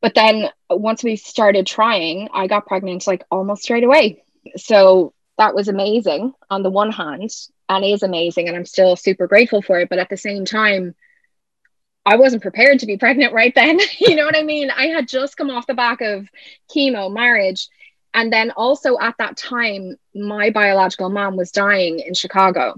[0.00, 4.22] But then once we started trying, I got pregnant like almost straight away.
[4.56, 7.30] So that was amazing on the one hand
[7.70, 8.48] and is amazing.
[8.48, 9.88] And I'm still super grateful for it.
[9.88, 10.94] But at the same time,
[12.04, 13.78] I wasn't prepared to be pregnant right then.
[13.98, 14.70] you know what I mean?
[14.70, 16.28] I had just come off the back of
[16.74, 17.68] chemo, marriage.
[18.12, 22.74] And then also at that time, my biological mom was dying in Chicago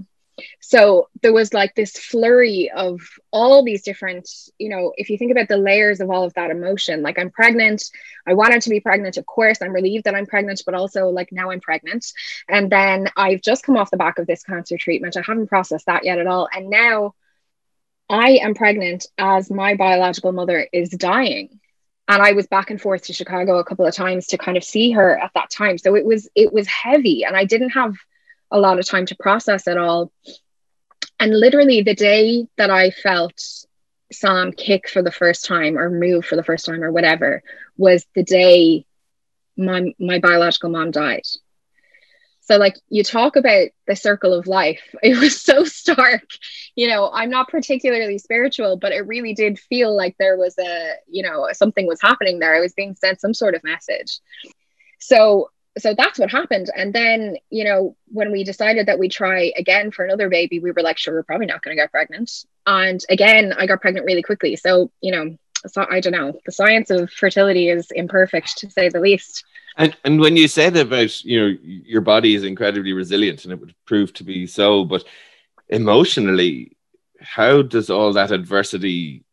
[0.59, 5.31] so there was like this flurry of all these different you know if you think
[5.31, 7.83] about the layers of all of that emotion like i'm pregnant
[8.27, 11.31] i wanted to be pregnant of course i'm relieved that i'm pregnant but also like
[11.31, 12.05] now i'm pregnant
[12.49, 15.85] and then i've just come off the back of this cancer treatment i haven't processed
[15.85, 17.13] that yet at all and now
[18.09, 21.59] i am pregnant as my biological mother is dying
[22.05, 24.63] and I was back and forth to Chicago a couple of times to kind of
[24.65, 25.77] see her at that time.
[25.77, 27.95] So it was it was heavy and I didn't have
[28.53, 30.11] a lot of time to process it all.
[31.19, 33.41] And literally, the day that I felt
[34.11, 37.43] Sam kick for the first time or move for the first time or whatever
[37.77, 38.85] was the day
[39.57, 41.23] my my biological mom died.
[42.41, 44.81] So like you talk about the circle of life.
[45.03, 46.23] It was so stark.
[46.75, 50.93] You know, I'm not particularly spiritual, but it really did feel like there was a,
[51.09, 52.55] you know, something was happening there.
[52.55, 54.19] I was being sent some sort of message.
[54.99, 56.69] So so that's what happened.
[56.75, 60.71] And then, you know, when we decided that we try again for another baby, we
[60.71, 62.45] were like, sure, we're probably not going to get pregnant.
[62.65, 64.55] And again, I got pregnant really quickly.
[64.55, 66.33] So, you know, so I don't know.
[66.45, 69.45] The science of fertility is imperfect to say the least.
[69.77, 73.59] And and when you said about you know your body is incredibly resilient and it
[73.59, 75.03] would prove to be so, but
[75.69, 76.75] emotionally,
[77.19, 79.23] how does all that adversity?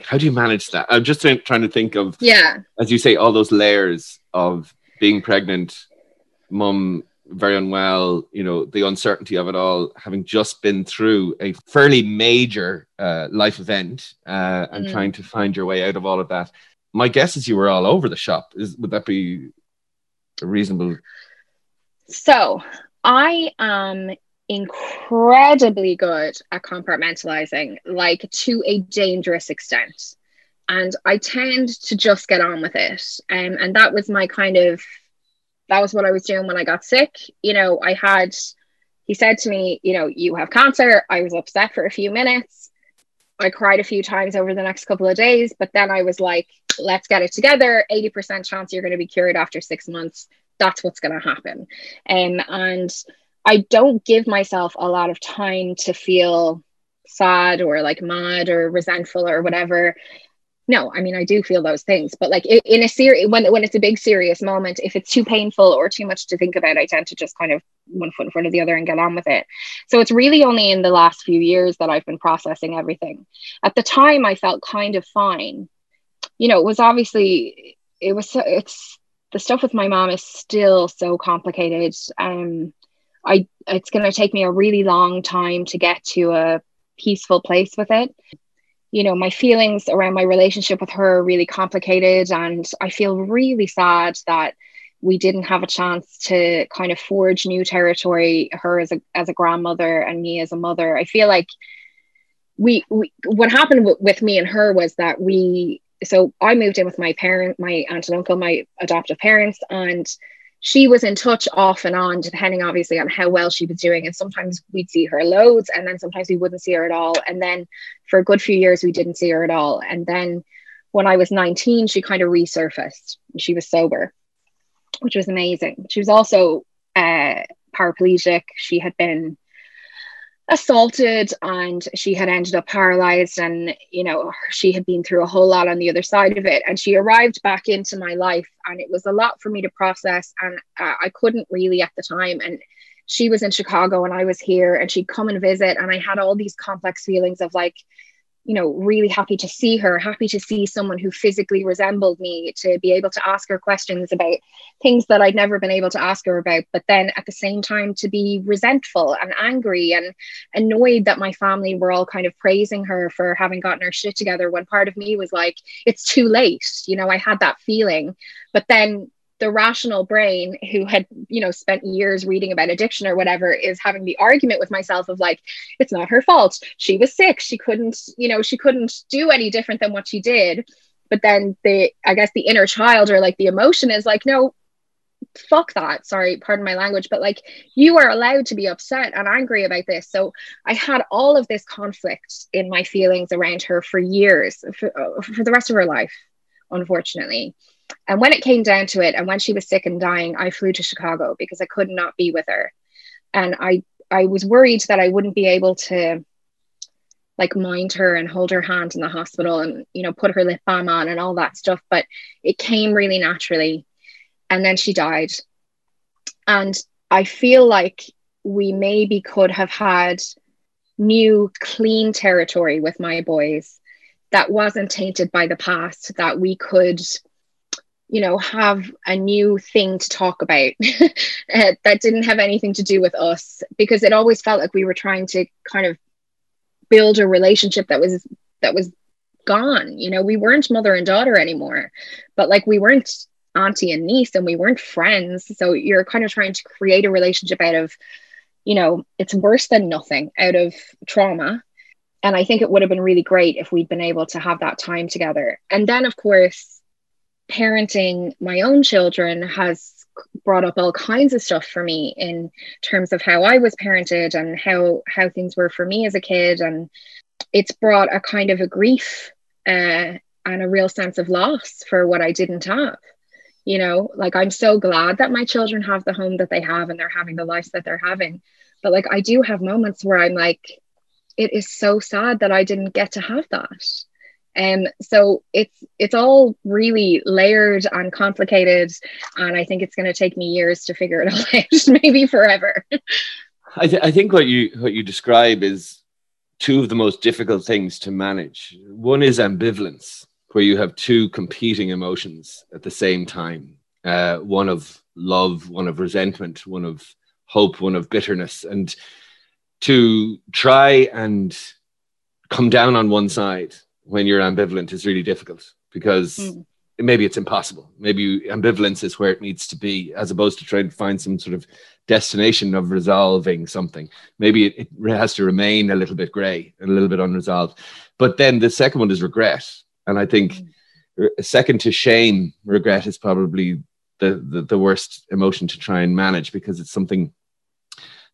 [0.00, 0.86] How do you manage that?
[0.90, 5.22] I'm just trying to think of yeah, as you say, all those layers of being
[5.22, 5.86] pregnant,
[6.50, 11.52] mum very unwell, you know, the uncertainty of it all, having just been through a
[11.66, 14.92] fairly major uh, life event uh, and mm.
[14.92, 16.52] trying to find your way out of all of that
[16.96, 18.54] my guess is you were all over the shop.
[18.56, 19.50] Is would that be
[20.40, 20.96] a reasonable?
[22.08, 22.62] So
[23.04, 24.12] I am
[24.48, 30.14] incredibly good at compartmentalizing, like to a dangerous extent.
[30.68, 33.02] And I tend to just get on with it.
[33.30, 34.82] Um, and that was my kind of
[35.68, 37.16] that was what I was doing when I got sick.
[37.42, 38.34] You know, I had
[39.06, 41.04] he said to me, you know, you have cancer.
[41.08, 42.70] I was upset for a few minutes.
[43.38, 46.18] I cried a few times over the next couple of days, but then I was
[46.18, 46.48] like,
[46.78, 47.84] let's get it together.
[47.90, 50.26] 80% chance you're going to be cured after six months.
[50.58, 51.66] That's what's going to happen.
[52.08, 52.90] Um, and
[53.44, 56.62] I don't give myself a lot of time to feel
[57.06, 59.94] sad or like mad or resentful or whatever.
[60.68, 63.62] No, I mean I do feel those things, but like in a serious when when
[63.62, 66.76] it's a big serious moment, if it's too painful or too much to think about,
[66.76, 68.98] I tend to just kind of one foot in front of the other and get
[68.98, 69.46] on with it.
[69.88, 73.26] So it's really only in the last few years that I've been processing everything.
[73.62, 75.68] At the time, I felt kind of fine,
[76.38, 78.98] you know, it was obviously it was it's
[79.32, 81.94] the stuff with my mom is still so complicated.
[82.18, 82.72] Um,
[83.24, 86.62] I it's going to take me a really long time to get to a
[86.98, 88.14] peaceful place with it.
[88.96, 93.18] You know, my feelings around my relationship with her are really complicated, and I feel
[93.18, 94.54] really sad that
[95.02, 98.48] we didn't have a chance to kind of forge new territory.
[98.52, 100.96] Her as a as a grandmother and me as a mother.
[100.96, 101.48] I feel like
[102.56, 106.78] we, we what happened w- with me and her was that we so I moved
[106.78, 110.06] in with my parent, my aunt and uncle, my adoptive parents, and
[110.66, 114.04] she was in touch off and on, depending obviously on how well she was doing.
[114.04, 117.14] And sometimes we'd see her loads, and then sometimes we wouldn't see her at all.
[117.24, 117.68] And then
[118.10, 119.80] for a good few years, we didn't see her at all.
[119.80, 120.42] And then
[120.90, 123.16] when I was 19, she kind of resurfaced.
[123.38, 124.12] She was sober,
[124.98, 125.86] which was amazing.
[125.88, 126.64] She was also
[126.96, 128.42] uh, paraplegic.
[128.56, 129.36] She had been
[130.48, 135.26] assaulted and she had ended up paralyzed and you know she had been through a
[135.26, 136.62] whole lot on the other side of it.
[136.66, 139.70] And she arrived back into my life and it was a lot for me to
[139.70, 142.40] process and uh, I couldn't really at the time.
[142.40, 142.60] And
[143.06, 145.98] she was in Chicago and I was here and she'd come and visit and I
[145.98, 147.76] had all these complex feelings of like
[148.46, 152.52] you know, really happy to see her, happy to see someone who physically resembled me,
[152.56, 154.36] to be able to ask her questions about
[154.80, 156.62] things that I'd never been able to ask her about.
[156.72, 160.14] But then at the same time, to be resentful and angry and
[160.54, 164.14] annoyed that my family were all kind of praising her for having gotten her shit
[164.14, 166.64] together when part of me was like, it's too late.
[166.86, 168.14] You know, I had that feeling.
[168.52, 173.16] But then the rational brain who had you know spent years reading about addiction or
[173.16, 175.40] whatever is having the argument with myself of like
[175.78, 176.58] it's not her fault.
[176.78, 177.40] She was sick.
[177.40, 180.68] She couldn't you know she couldn't do any different than what she did.
[181.10, 184.54] But then the i guess the inner child or like the emotion is like no
[185.50, 186.06] fuck that.
[186.06, 187.42] Sorry pardon my language but like
[187.74, 190.08] you are allowed to be upset and angry about this.
[190.08, 190.32] So
[190.64, 195.20] i had all of this conflict in my feelings around her for years for, uh,
[195.20, 196.12] for the rest of her life
[196.70, 197.54] unfortunately
[198.08, 200.50] and when it came down to it, and when she was sick and dying, I
[200.50, 202.72] flew to Chicago because I could not be with her.
[203.34, 206.24] And I I was worried that I wouldn't be able to
[207.38, 210.44] like mind her and hold her hand in the hospital and you know put her
[210.44, 212.06] lip balm on and all that stuff but
[212.42, 213.84] it came really naturally
[214.48, 215.30] and then she died
[216.46, 216.78] and
[217.10, 218.04] i feel like
[218.42, 220.22] we maybe could have had
[220.98, 223.80] new clean territory with my boys
[224.30, 227.00] that wasn't tainted by the past that we could
[228.08, 232.82] you know have a new thing to talk about uh, that didn't have anything to
[232.82, 235.98] do with us because it always felt like we were trying to kind of
[236.88, 238.26] build a relationship that was
[238.62, 238.92] that was
[239.44, 239.98] gone.
[239.98, 241.90] You know we weren't mother and daughter anymore
[242.36, 245.50] but like we weren't auntie and niece and we weren't friends.
[245.56, 247.92] So you're kind of trying to create a relationship out of
[248.64, 250.74] you know it's worse than nothing out of
[251.06, 251.62] trauma.
[252.22, 254.60] And i think it would have been really great if we'd been able to have
[254.60, 255.58] that time together.
[255.70, 256.75] And then of course
[257.50, 260.04] parenting my own children has
[260.44, 262.50] brought up all kinds of stuff for me in
[262.82, 266.20] terms of how I was parented and how how things were for me as a
[266.20, 266.60] kid.
[266.60, 266.88] And
[267.52, 269.30] it's brought a kind of a grief
[269.66, 272.96] uh, and a real sense of loss for what I didn't have
[273.66, 274.08] you know?
[274.14, 277.10] Like I'm so glad that my children have the home that they have and they're
[277.10, 278.40] having the lives that they're having.
[278.82, 280.60] But like I do have moments where I'm like
[281.36, 283.82] it is so sad that I didn't get to have that
[284.56, 288.90] Um, so it's it's all really layered and complicated,
[289.36, 292.26] and I think it's going to take me years to figure it all out, maybe
[292.26, 292.84] forever.
[293.76, 296.02] I, th- I think what you what you describe is
[296.58, 298.76] two of the most difficult things to manage.
[298.88, 303.76] One is ambivalence, where you have two competing emotions at the same time.
[304.04, 307.06] Uh, one of love, one of resentment, one of
[307.44, 308.94] hope, one of bitterness, and
[309.80, 311.56] to try and
[312.48, 313.74] come down on one side
[314.06, 316.64] when you're ambivalent is really difficult because mm.
[316.98, 317.90] maybe it's impossible.
[317.98, 321.38] Maybe ambivalence is where it needs to be, as opposed to trying to find some
[321.38, 321.66] sort of
[322.06, 324.08] destination of resolving something.
[324.38, 327.78] Maybe it, it has to remain a little bit grey, and a little bit unresolved.
[328.18, 329.68] But then the second one is regret,
[330.06, 330.54] and I think
[331.18, 331.28] mm.
[331.40, 333.82] second to shame, regret is probably
[334.18, 337.32] the, the the worst emotion to try and manage because it's something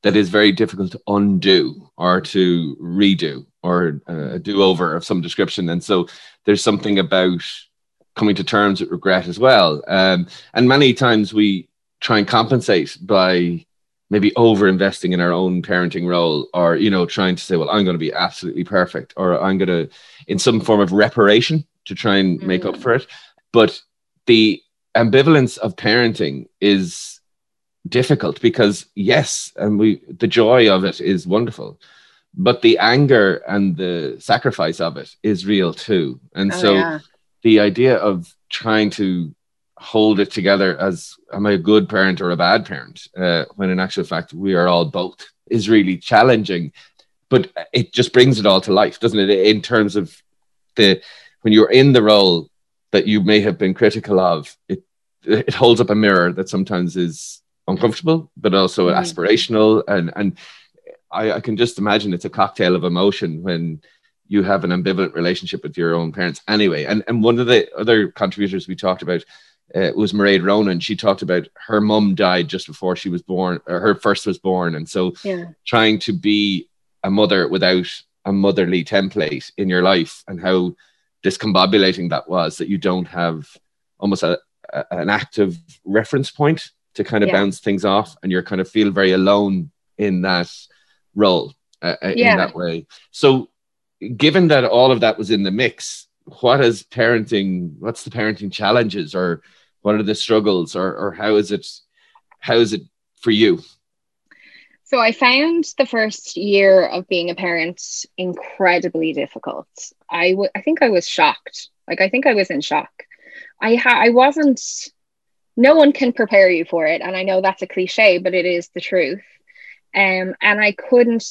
[0.03, 5.05] that is very difficult to undo or to redo or uh, a do over of
[5.05, 5.69] some description.
[5.69, 6.09] And so
[6.45, 7.43] there's something about
[8.17, 9.83] coming to terms with regret as well.
[9.87, 11.69] Um, and many times we
[12.01, 13.65] try and compensate by
[14.11, 17.71] maybe over investing in our own parenting role or you know trying to say well
[17.71, 19.89] i'm going to be absolutely perfect or i'm going to
[20.27, 22.45] in some form of reparation to try and mm.
[22.45, 22.83] make up mm.
[22.83, 23.07] for it
[23.53, 23.81] but
[24.27, 24.61] the
[24.95, 27.21] ambivalence of parenting is
[27.89, 31.79] difficult because yes and we the joy of it is wonderful
[32.35, 36.21] but the anger and the sacrifice of it is real too.
[36.35, 36.99] And oh, so yeah.
[37.43, 39.35] the idea of trying to
[39.77, 43.09] hold it together as am i a good parent or a bad parent?
[43.17, 46.73] Uh, when in actual fact we are all both is really challenging
[47.29, 49.31] but it just brings it all to life doesn't it?
[49.31, 50.23] In terms of
[50.77, 51.03] the
[51.43, 52.49] when you're in the role
[52.93, 54.85] that you may have been critical of it
[55.25, 58.97] it holds up a mirror that sometimes is uncomfortable, but also mm.
[58.97, 59.83] aspirational.
[59.89, 60.39] And and
[61.11, 63.83] I, I can just imagine it's a cocktail of emotion when
[64.27, 66.85] you have an ambivalent relationship with your own parents anyway.
[66.85, 69.25] And and one of the other contributors we talked about
[69.75, 70.81] uh, was Mairead Ronan.
[70.81, 74.39] She talked about her mum died just before she was born, or her first was
[74.39, 75.47] born, and so yeah.
[75.67, 76.69] trying to be
[77.05, 77.87] a mother without
[78.25, 80.75] a motherly template in your life, and how
[81.25, 83.49] discombobulating that was that you don't have
[83.99, 84.39] almost a,
[84.73, 87.35] a an active reference point to kind of yeah.
[87.35, 90.51] bounce things off and you're kind of feel very alone in that
[91.15, 92.33] role uh, uh yeah.
[92.33, 92.87] in that way.
[93.11, 93.49] So
[94.17, 96.09] given that all of that was in the mix
[96.41, 99.43] what is parenting what's the parenting challenges or
[99.81, 101.67] what are the struggles or, or how is it
[102.39, 102.83] how is it
[103.21, 103.61] for you?
[104.85, 109.69] So i found the first year of being a parent incredibly difficult.
[110.11, 111.69] I, w- I think i was shocked.
[111.89, 112.91] Like i think i was in shock.
[113.61, 114.61] I ha- i wasn't
[115.57, 118.47] no one can prepare you for it and i know that's a cliche but it
[118.47, 119.23] is the truth.
[119.95, 121.25] Um, and i couldn't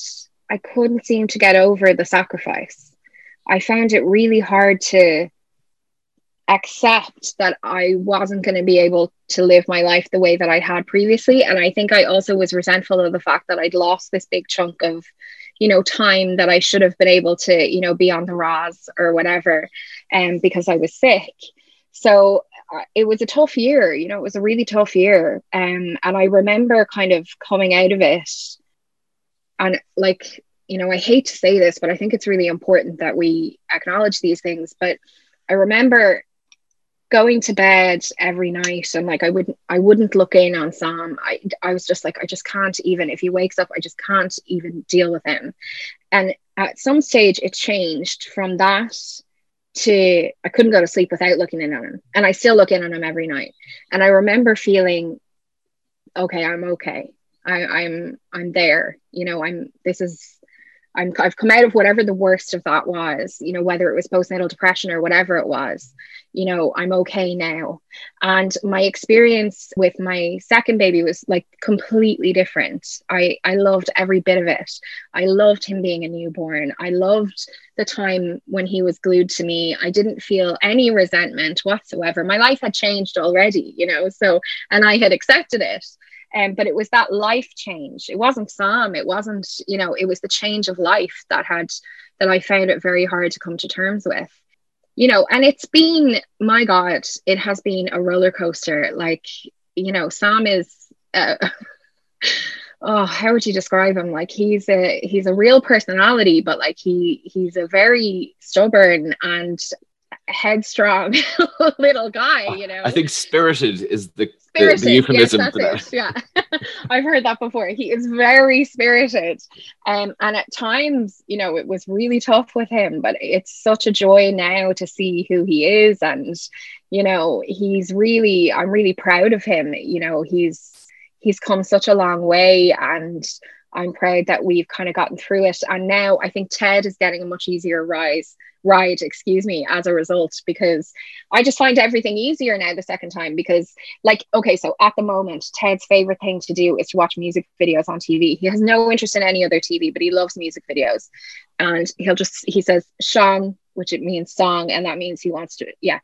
[0.50, 2.92] i couldn't seem to get over the sacrifice.
[3.48, 5.30] I found it really hard to
[6.48, 10.50] accept that i wasn't going to be able to live my life the way that
[10.50, 11.44] i had previously.
[11.44, 14.48] And i think i also was resentful of the fact that i'd lost this big
[14.48, 15.06] chunk of
[15.60, 18.36] you know time that i should have been able to you know be on the
[18.36, 19.70] ras or whatever
[20.12, 21.34] and um, because i was sick.
[21.92, 22.46] So
[22.96, 25.42] it was a tough year, you know, it was a really tough year.
[25.54, 28.30] Um, and I remember kind of coming out of it
[29.60, 33.00] and like, you know, I hate to say this, but I think it's really important
[33.00, 34.74] that we acknowledge these things.
[34.80, 34.98] But
[35.50, 36.24] I remember
[37.10, 41.20] going to bed every night and like I wouldn't I wouldn't look in on Sam.
[41.24, 43.98] I I was just like, I just can't even if he wakes up, I just
[43.98, 45.54] can't even deal with him.
[46.12, 48.96] And at some stage it changed from that
[49.74, 52.02] to I couldn't go to sleep without looking in on him.
[52.14, 53.54] And I still look in on him every night.
[53.92, 55.20] And I remember feeling,
[56.16, 57.12] okay, I'm okay.
[57.46, 58.98] I, I'm I'm there.
[59.12, 60.38] You know, I'm this is
[60.96, 63.96] I'm I've come out of whatever the worst of that was, you know, whether it
[63.96, 65.94] was postnatal depression or whatever it was,
[66.34, 67.82] you know, I'm okay now.
[68.22, 72.88] And my experience with my second baby was like completely different.
[73.10, 74.72] I I loved every bit of it.
[75.14, 76.74] I loved him being a newborn.
[76.80, 79.78] I loved the time when he was glued to me.
[79.82, 82.24] I didn't feel any resentment whatsoever.
[82.24, 85.86] My life had changed already, you know, so and I had accepted it.
[86.36, 88.06] Um, but it was that life change.
[88.10, 88.96] It wasn't Sam.
[88.96, 91.70] It wasn't, you know, it was the change of life that had
[92.20, 94.30] that I found it very hard to come to terms with.
[94.96, 98.92] You know, and it's been, my God, it has been a roller coaster.
[98.94, 99.26] Like,
[99.76, 100.74] you know, Sam is
[101.14, 101.36] uh,
[102.82, 104.12] oh, how would you describe him?
[104.12, 109.60] Like he's a he's a real personality, but like he he's a very stubborn and
[110.32, 111.16] headstrong
[111.80, 112.82] little guy, you know.
[112.84, 115.94] I think spirited is the, spirited, the, the euphemism yes, for that.
[115.94, 116.12] Yeah.
[116.90, 117.68] I've heard that before.
[117.68, 119.42] He is very spirited.
[119.86, 123.88] Um, and at times, you know, it was really tough with him, but it's such
[123.88, 126.02] a joy now to see who he is.
[126.02, 126.36] And,
[126.90, 129.74] you know, he's really, I'm really proud of him.
[129.74, 130.72] You know, he's,
[131.20, 133.24] he's come such a long way and
[133.74, 135.60] I'm proud that we've kind of gotten through it.
[135.70, 139.88] And now I think Ted is getting a much easier rise ride, excuse me, as
[139.88, 140.92] a result, because
[141.32, 143.36] I just find everything easier now the second time.
[143.36, 147.18] Because, like, okay, so at the moment, Ted's favorite thing to do is to watch
[147.18, 148.38] music videos on TV.
[148.38, 151.10] He has no interest in any other TV, but he loves music videos.
[151.60, 155.58] And he'll just, he says, Sean, which it means song, and that means he wants
[155.58, 156.00] to, yeah.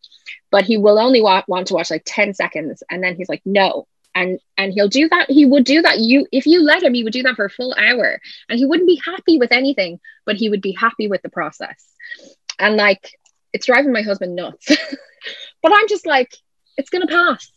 [0.51, 2.83] But he will only wa- want to watch like 10 seconds.
[2.89, 3.87] And then he's like, no,
[4.17, 7.03] and and he'll do that he would do that you if you let him he
[7.03, 10.35] would do that for a full hour and he wouldn't be happy with anything but
[10.35, 11.85] he would be happy with the process
[12.59, 13.11] and like
[13.53, 14.71] it's driving my husband nuts.
[15.63, 16.33] But i'm just like
[16.77, 17.51] it's gonna pass.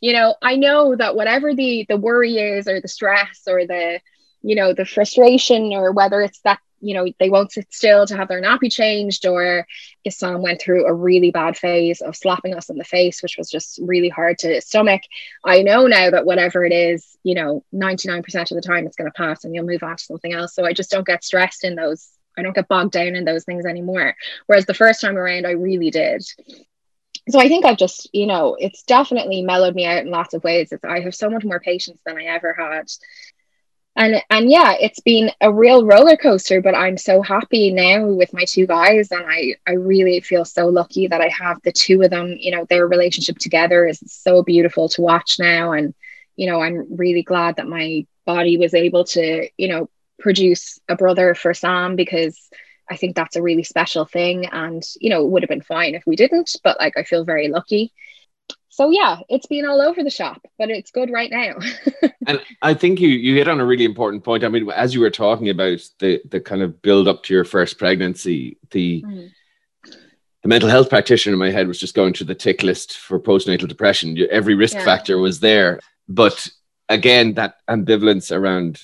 [0.00, 4.00] You know i know that whatever the the worry is or the stress or the
[4.42, 8.16] you know the frustration or whether it's that you know they won't sit still to
[8.16, 9.66] have their nappy changed or
[10.06, 13.50] Isam went through a really bad phase of slapping us in the face which was
[13.50, 15.00] just really hard to stomach
[15.44, 19.10] I know now that whatever it is you know 99% of the time it's going
[19.10, 20.54] to pass and you'll move on to something else.
[20.54, 23.44] So I just don't get stressed in those I don't get bogged down in those
[23.44, 24.14] things anymore.
[24.46, 26.24] Whereas the first time around I really did.
[27.28, 30.44] So I think I've just, you know, it's definitely mellowed me out in lots of
[30.44, 30.70] ways.
[30.70, 32.86] It's, I have so much more patience than I ever had.
[33.98, 38.34] And and yeah it's been a real roller coaster but i'm so happy now with
[38.34, 39.10] my two guys.
[39.10, 42.36] And i i really feel so lucky that i have the two of them.
[42.38, 45.72] You know their relationship together is so beautiful to watch now.
[45.72, 45.94] And
[46.36, 49.88] you know i'm really glad that my body was able to you know
[50.18, 52.48] produce a brother for sam because
[52.90, 55.94] i think that's a really special thing and you know it would have been fine
[55.94, 57.92] if we didn't but like i feel very lucky
[58.76, 61.54] so yeah, it's been all over the shop, but it's good right now.
[62.26, 64.44] and I think you you hit on a really important point.
[64.44, 67.46] I mean, as you were talking about the the kind of build up to your
[67.46, 69.30] first pregnancy, the mm.
[70.42, 73.18] the mental health practitioner in my head was just going through the tick list for
[73.18, 74.14] postnatal depression.
[74.30, 74.84] Every risk yeah.
[74.84, 76.46] factor was there, but
[76.90, 78.82] again, that ambivalence around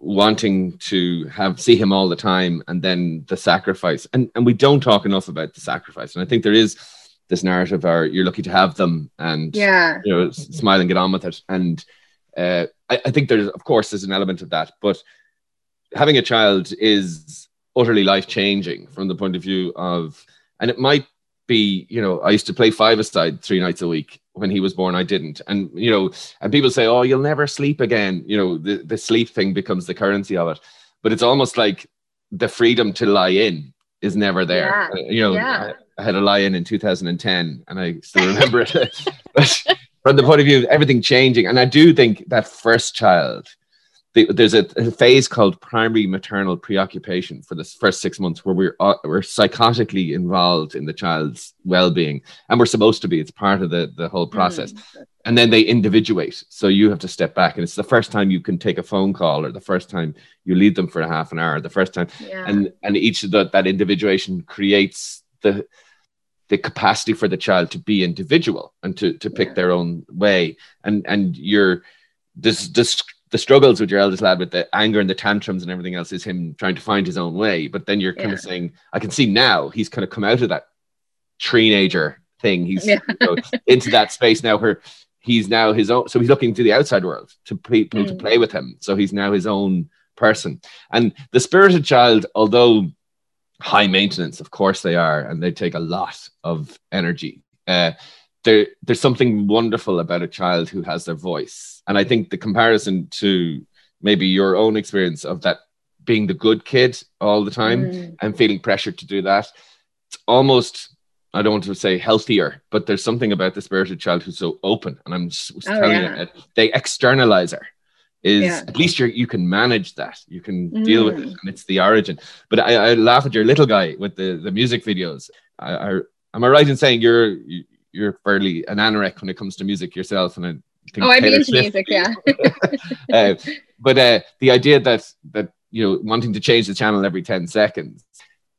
[0.00, 4.06] wanting to have see him all the time and then the sacrifice.
[4.12, 6.14] And and we don't talk enough about the sacrifice.
[6.16, 6.76] And i think there is
[7.28, 10.00] this narrative are you're lucky to have them and yeah.
[10.04, 11.42] you know smile and get on with it.
[11.48, 11.84] And
[12.36, 14.72] uh, I, I think there's of course there's an element of that.
[14.80, 15.02] But
[15.94, 20.24] having a child is utterly life changing from the point of view of
[20.60, 21.06] and it might
[21.50, 24.60] be you know i used to play five aside three nights a week when he
[24.60, 28.22] was born i didn't and you know and people say oh you'll never sleep again
[28.24, 30.60] you know the, the sleep thing becomes the currency of it
[31.02, 31.86] but it's almost like
[32.30, 34.88] the freedom to lie in is never there yeah.
[34.92, 35.72] Uh, you know yeah.
[36.00, 39.08] I had a lie-in in 2010, and I still remember it.
[39.34, 39.64] but
[40.02, 43.48] from the point of view of everything changing, and I do think that first child,
[44.14, 48.54] the, there's a, a, phase called primary maternal preoccupation for the first six months where
[48.54, 53.20] we're uh, we're psychotically involved in the child's well-being, and we're supposed to be.
[53.20, 54.72] It's part of the the whole process.
[54.72, 55.04] Mm.
[55.26, 58.30] And then they individuate, so you have to step back, and it's the first time
[58.30, 61.08] you can take a phone call, or the first time you lead them for a
[61.08, 62.44] half an hour, the first time, yeah.
[62.46, 65.66] and and each of that that individuation creates the
[66.48, 69.54] the capacity for the child to be individual and to to pick yeah.
[69.54, 71.84] their own way and and you're
[72.34, 75.70] this this the struggles with your eldest lad with the anger and the tantrums and
[75.70, 78.34] everything else is him trying to find his own way but then you're kind yeah.
[78.34, 80.68] of saying i can see now he's kind of come out of that
[81.40, 82.98] teenager thing he's yeah.
[83.08, 84.80] you know, into that space now where
[85.20, 88.08] he's now his own so he's looking to the outside world to people mm.
[88.08, 90.60] to play with him so he's now his own person
[90.92, 92.86] and the spirited child although
[93.60, 94.40] high maintenance.
[94.40, 97.42] Of course they are, and they take a lot of energy.
[97.66, 97.92] Uh,
[98.44, 102.38] there, there's something wonderful about a child who has their voice, and I think the
[102.38, 103.64] comparison to
[104.02, 105.58] maybe your own experience of that
[106.04, 108.16] being the good kid all the time mm.
[108.22, 109.50] and feeling pressured to do that,
[110.08, 110.96] it's almost
[111.32, 114.58] I don't want to say healthier, but there's something about the spirited child who's so
[114.62, 116.20] open, and I'm just oh, telling yeah.
[116.22, 117.66] you, they externalize her
[118.22, 118.62] is yeah.
[118.66, 120.84] at least you you can manage that you can mm.
[120.84, 121.36] deal with it mm.
[121.40, 122.18] and it's the origin
[122.50, 125.90] but I, I laugh at your little guy with the the music videos I, I
[126.34, 127.36] am I right in saying you're
[127.92, 130.50] you're fairly an anorex when it comes to music yourself and I
[130.92, 132.14] think oh I'd be into Swift, music yeah
[133.12, 133.34] uh,
[133.78, 137.46] but uh, the idea that that you know wanting to change the channel every 10
[137.46, 138.04] seconds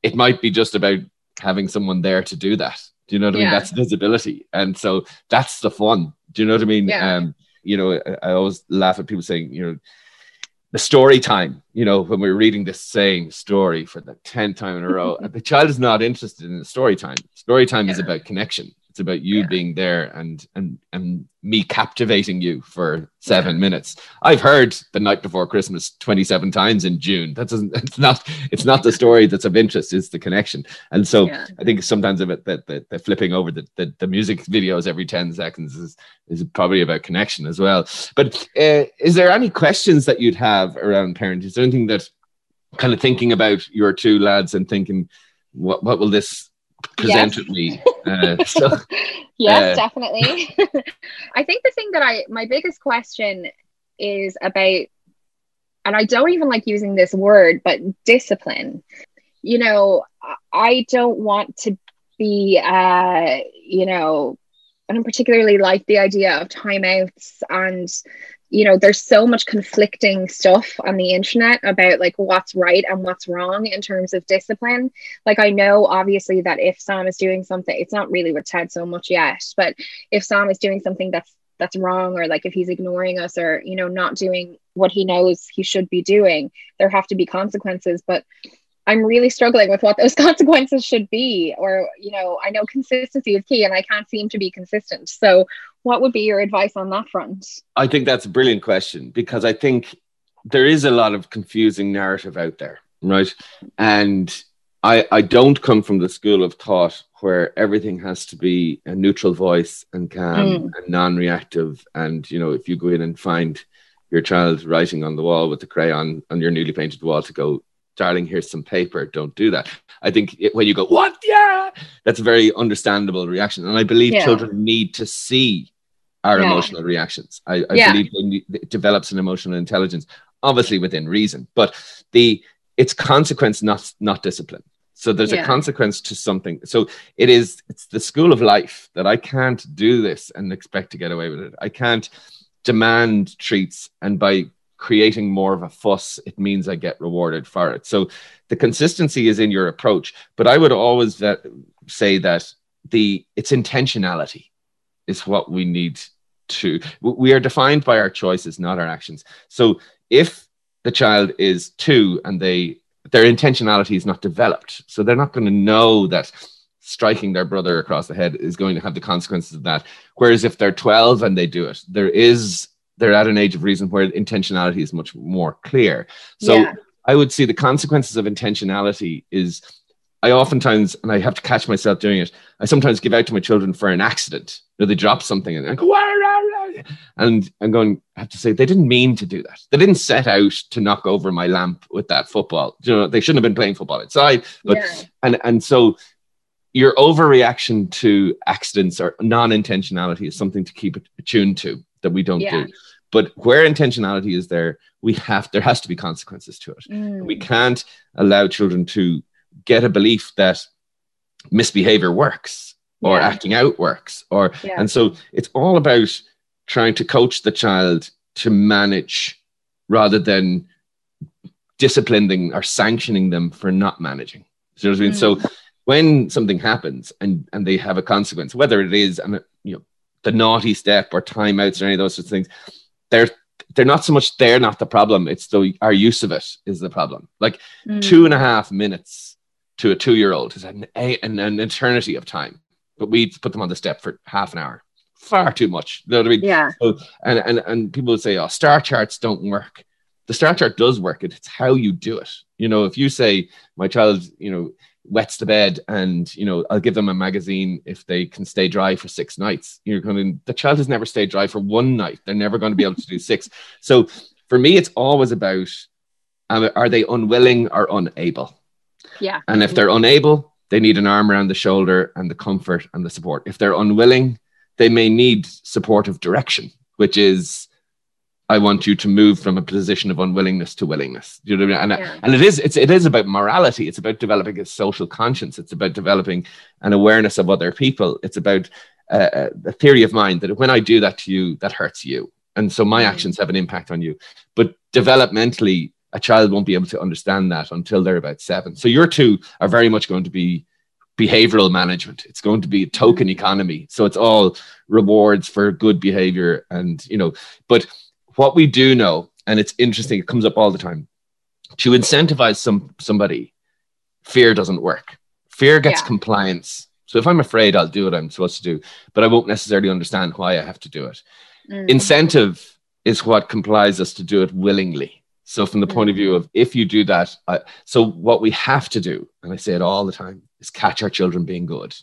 [0.04, 1.00] it might be just about
[1.40, 4.78] having someone there to do that do you know what I mean that's visibility and
[4.78, 7.16] so that's the fun do you know what I mean yeah.
[7.16, 9.78] um you know, I, I always laugh at people saying, you know,
[10.72, 14.78] the story time, you know, when we're reading the same story for the 10th time
[14.78, 17.18] in a row, the child is not interested in the story time.
[17.34, 17.94] Story time yeah.
[17.94, 18.74] is about connection.
[19.02, 19.48] About you yeah.
[19.48, 23.62] being there and and and me captivating you for seven yeah.
[23.62, 23.96] minutes.
[24.22, 27.34] I've heard the night before Christmas 27 times in June.
[27.34, 30.66] That doesn't it's not it's not the story that's of interest, it's the connection.
[30.92, 31.48] And so yeah.
[31.60, 35.06] I think sometimes it that the, the, flipping over the, the, the music videos every
[35.06, 35.98] 10 seconds is
[36.28, 37.88] is probably about connection as well.
[38.16, 41.46] But uh, is there any questions that you'd have around parenting?
[41.46, 42.08] Is there anything that
[42.78, 45.10] kind of thinking about your two lads and thinking
[45.54, 46.51] what what will this
[47.02, 47.50] presented yes.
[47.50, 47.84] me.
[48.06, 48.70] Uh, so,
[49.38, 50.56] yes, uh, definitely.
[51.36, 53.48] I think the thing that I, my biggest question
[54.00, 54.86] is about,
[55.84, 58.84] and I don't even like using this word, but discipline.
[59.42, 60.04] You know,
[60.54, 61.78] I don't want to
[62.18, 64.38] be, uh, you know,
[64.90, 67.88] I don't particularly like the idea of timeouts and
[68.52, 73.02] you know there's so much conflicting stuff on the internet about like what's right and
[73.02, 74.92] what's wrong in terms of discipline
[75.26, 78.72] like i know obviously that if sam is doing something it's not really with ted
[78.72, 79.74] so much yet but
[80.12, 83.62] if sam is doing something that's that's wrong or like if he's ignoring us or
[83.64, 87.26] you know not doing what he knows he should be doing there have to be
[87.26, 88.26] consequences but
[88.88, 91.56] I'm really struggling with what those consequences should be.
[91.58, 95.08] Or, you know, I know consistency is key and I can't seem to be consistent.
[95.08, 95.46] So,
[95.84, 97.46] what would be your advice on that front?
[97.76, 99.96] I think that's a brilliant question because I think
[100.46, 103.34] there is a lot of confusing narrative out there, right?
[103.78, 104.44] And
[104.84, 108.96] I, I don't come from the school of thought where everything has to be a
[108.96, 110.70] neutral voice and calm mm.
[110.76, 111.86] and non-reactive.
[111.94, 113.64] And you know, if you go in and find
[114.10, 117.34] your child writing on the wall with the crayon on your newly painted wall to
[117.34, 117.64] go,
[118.02, 119.06] darling, here's some paper.
[119.06, 119.70] Don't do that.
[120.02, 121.14] I think it, when you go, what?
[121.24, 121.70] Yeah,
[122.04, 123.68] that's a very understandable reaction.
[123.68, 124.26] And I believe yeah.
[124.26, 125.72] children need to see
[126.24, 126.48] our yeah.
[126.48, 127.42] emotional reactions.
[127.46, 127.92] I, I yeah.
[127.92, 130.08] believe need, it develops an emotional intelligence,
[130.42, 131.76] obviously within reason, but
[132.12, 132.44] the
[132.76, 134.64] it's consequence, not not discipline.
[134.94, 135.44] So there's yeah.
[135.44, 136.60] a consequence to something.
[136.66, 136.88] So
[137.18, 140.98] it is it's the school of life that I can't do this and expect to
[140.98, 141.54] get away with it.
[141.62, 142.10] I can't
[142.64, 144.46] demand treats and by
[144.82, 147.86] creating more of a fuss, it means I get rewarded for it.
[147.86, 148.10] So
[148.50, 151.44] the consistency is in your approach, but I would always that,
[151.88, 152.52] say that
[152.90, 154.50] the it's intentionality
[155.06, 156.02] is what we need
[156.48, 159.80] to we are defined by our choices not our actions so
[160.10, 160.48] if
[160.84, 162.78] the child is two and they
[163.12, 166.32] their intentionality is not developed so they're not going to know that
[166.80, 170.44] striking their brother across the head is going to have the consequences of that whereas
[170.44, 172.68] if they're 12 and they do it there is
[173.02, 176.08] they're at an age of reason where intentionality is much more clear
[176.40, 176.74] so yeah.
[177.06, 179.62] i would see the consequences of intentionality is
[180.24, 183.34] I oftentimes, and I have to catch myself doing it, I sometimes give out to
[183.34, 184.62] my children for an accident.
[184.78, 185.92] You know, they drop something and I go,
[187.18, 189.60] and I'm going, I have to say, they didn't mean to do that.
[189.72, 192.78] They didn't set out to knock over my lamp with that football.
[192.84, 194.46] You know, they shouldn't have been playing football outside.
[194.64, 195.02] But yeah.
[195.24, 195.98] and and so
[196.74, 202.42] your overreaction to accidents or non-intentionality is something to keep attuned to that we don't
[202.42, 202.64] yeah.
[202.64, 202.68] do.
[203.12, 206.86] But where intentionality is there, we have there has to be consequences to it.
[206.90, 207.26] Mm.
[207.26, 207.84] We can't
[208.16, 209.22] allow children to
[209.66, 210.66] get a belief that
[211.50, 213.28] misbehavior works or yeah.
[213.28, 214.76] acting out works or yeah.
[214.78, 216.22] and so it's all about
[216.68, 219.42] trying to coach the child to manage
[219.90, 220.68] rather than
[221.80, 224.46] disciplining or sanctioning them for not managing
[224.84, 225.12] you know what I mean?
[225.12, 225.16] Mm.
[225.16, 225.50] So
[225.86, 229.82] when something happens and and they have a consequence, whether it is and you know
[230.24, 232.48] the naughty step or timeouts or any of those sorts of things,
[233.12, 233.30] they're
[233.76, 235.28] they're not so much they're not the problem.
[235.28, 237.28] It's the our use of it is the problem.
[237.40, 238.02] Like mm.
[238.02, 239.38] two and a half minutes
[239.78, 242.62] to a two year old is an, an, an eternity of time.
[242.98, 244.84] But we put them on the step for half an hour.
[245.16, 246.04] Far too much.
[246.06, 246.42] You know what I mean?
[246.44, 246.72] Yeah.
[246.82, 249.84] So, and, and, and people would say, oh, star charts don't work.
[250.28, 251.24] The star chart does work.
[251.24, 252.30] It's how you do it.
[252.58, 254.72] You know, if you say, my child, you know,
[255.04, 258.68] wets the bed and you know i'll give them a magazine if they can stay
[258.68, 261.98] dry for six nights you're going to the child has never stayed dry for one
[261.98, 263.50] night they're never going to be able to do six
[263.80, 264.08] so
[264.48, 265.68] for me it's always about
[266.52, 268.62] um, are they unwilling or unable
[269.20, 269.42] yeah.
[269.48, 273.06] And if they're unable, they need an arm around the shoulder and the comfort and
[273.06, 273.44] the support.
[273.46, 274.40] If they're unwilling,
[274.78, 277.68] they may need supportive direction, which is
[278.52, 281.40] I want you to move from a position of unwillingness to willingness.
[281.46, 281.92] Do you know what I mean?
[281.94, 282.20] And, yeah.
[282.22, 283.88] and it is it's it is about morality.
[283.88, 285.58] It's about developing a social conscience.
[285.58, 286.46] It's about developing
[286.82, 288.20] an awareness of other people.
[288.24, 288.70] It's about
[289.10, 292.04] uh, uh a theory of mind that when I do that to you, that hurts
[292.04, 293.08] you, and so my mm.
[293.08, 294.18] actions have an impact on you.
[294.54, 298.76] But developmentally, a child won't be able to understand that until they're about seven.
[298.76, 300.66] So your two are very much going to be
[301.18, 302.26] behavioral management.
[302.26, 303.40] It's going to be a token mm-hmm.
[303.40, 303.88] economy.
[303.90, 304.58] So it's all
[304.90, 307.34] rewards for good behavior and, you know,
[307.68, 307.86] but
[308.36, 311.08] what we do know and it's interesting, it comes up all the time.
[311.78, 313.54] To incentivize some somebody,
[314.24, 315.18] fear doesn't work.
[315.50, 316.08] Fear gets Yeah.
[316.08, 316.88] compliance.
[317.06, 318.82] So if I'm afraid, I'll do what I'm supposed to do,
[319.14, 321.22] but I won't necessarily understand why I have to do it.
[321.70, 321.90] Mm.
[321.90, 325.24] Incentive is what complies us to do it willingly.
[325.44, 328.52] So from the point of view of if you do that, I, so what we
[328.52, 331.66] have to do, and I say it all the time, is catch our children being
[331.66, 331.94] good.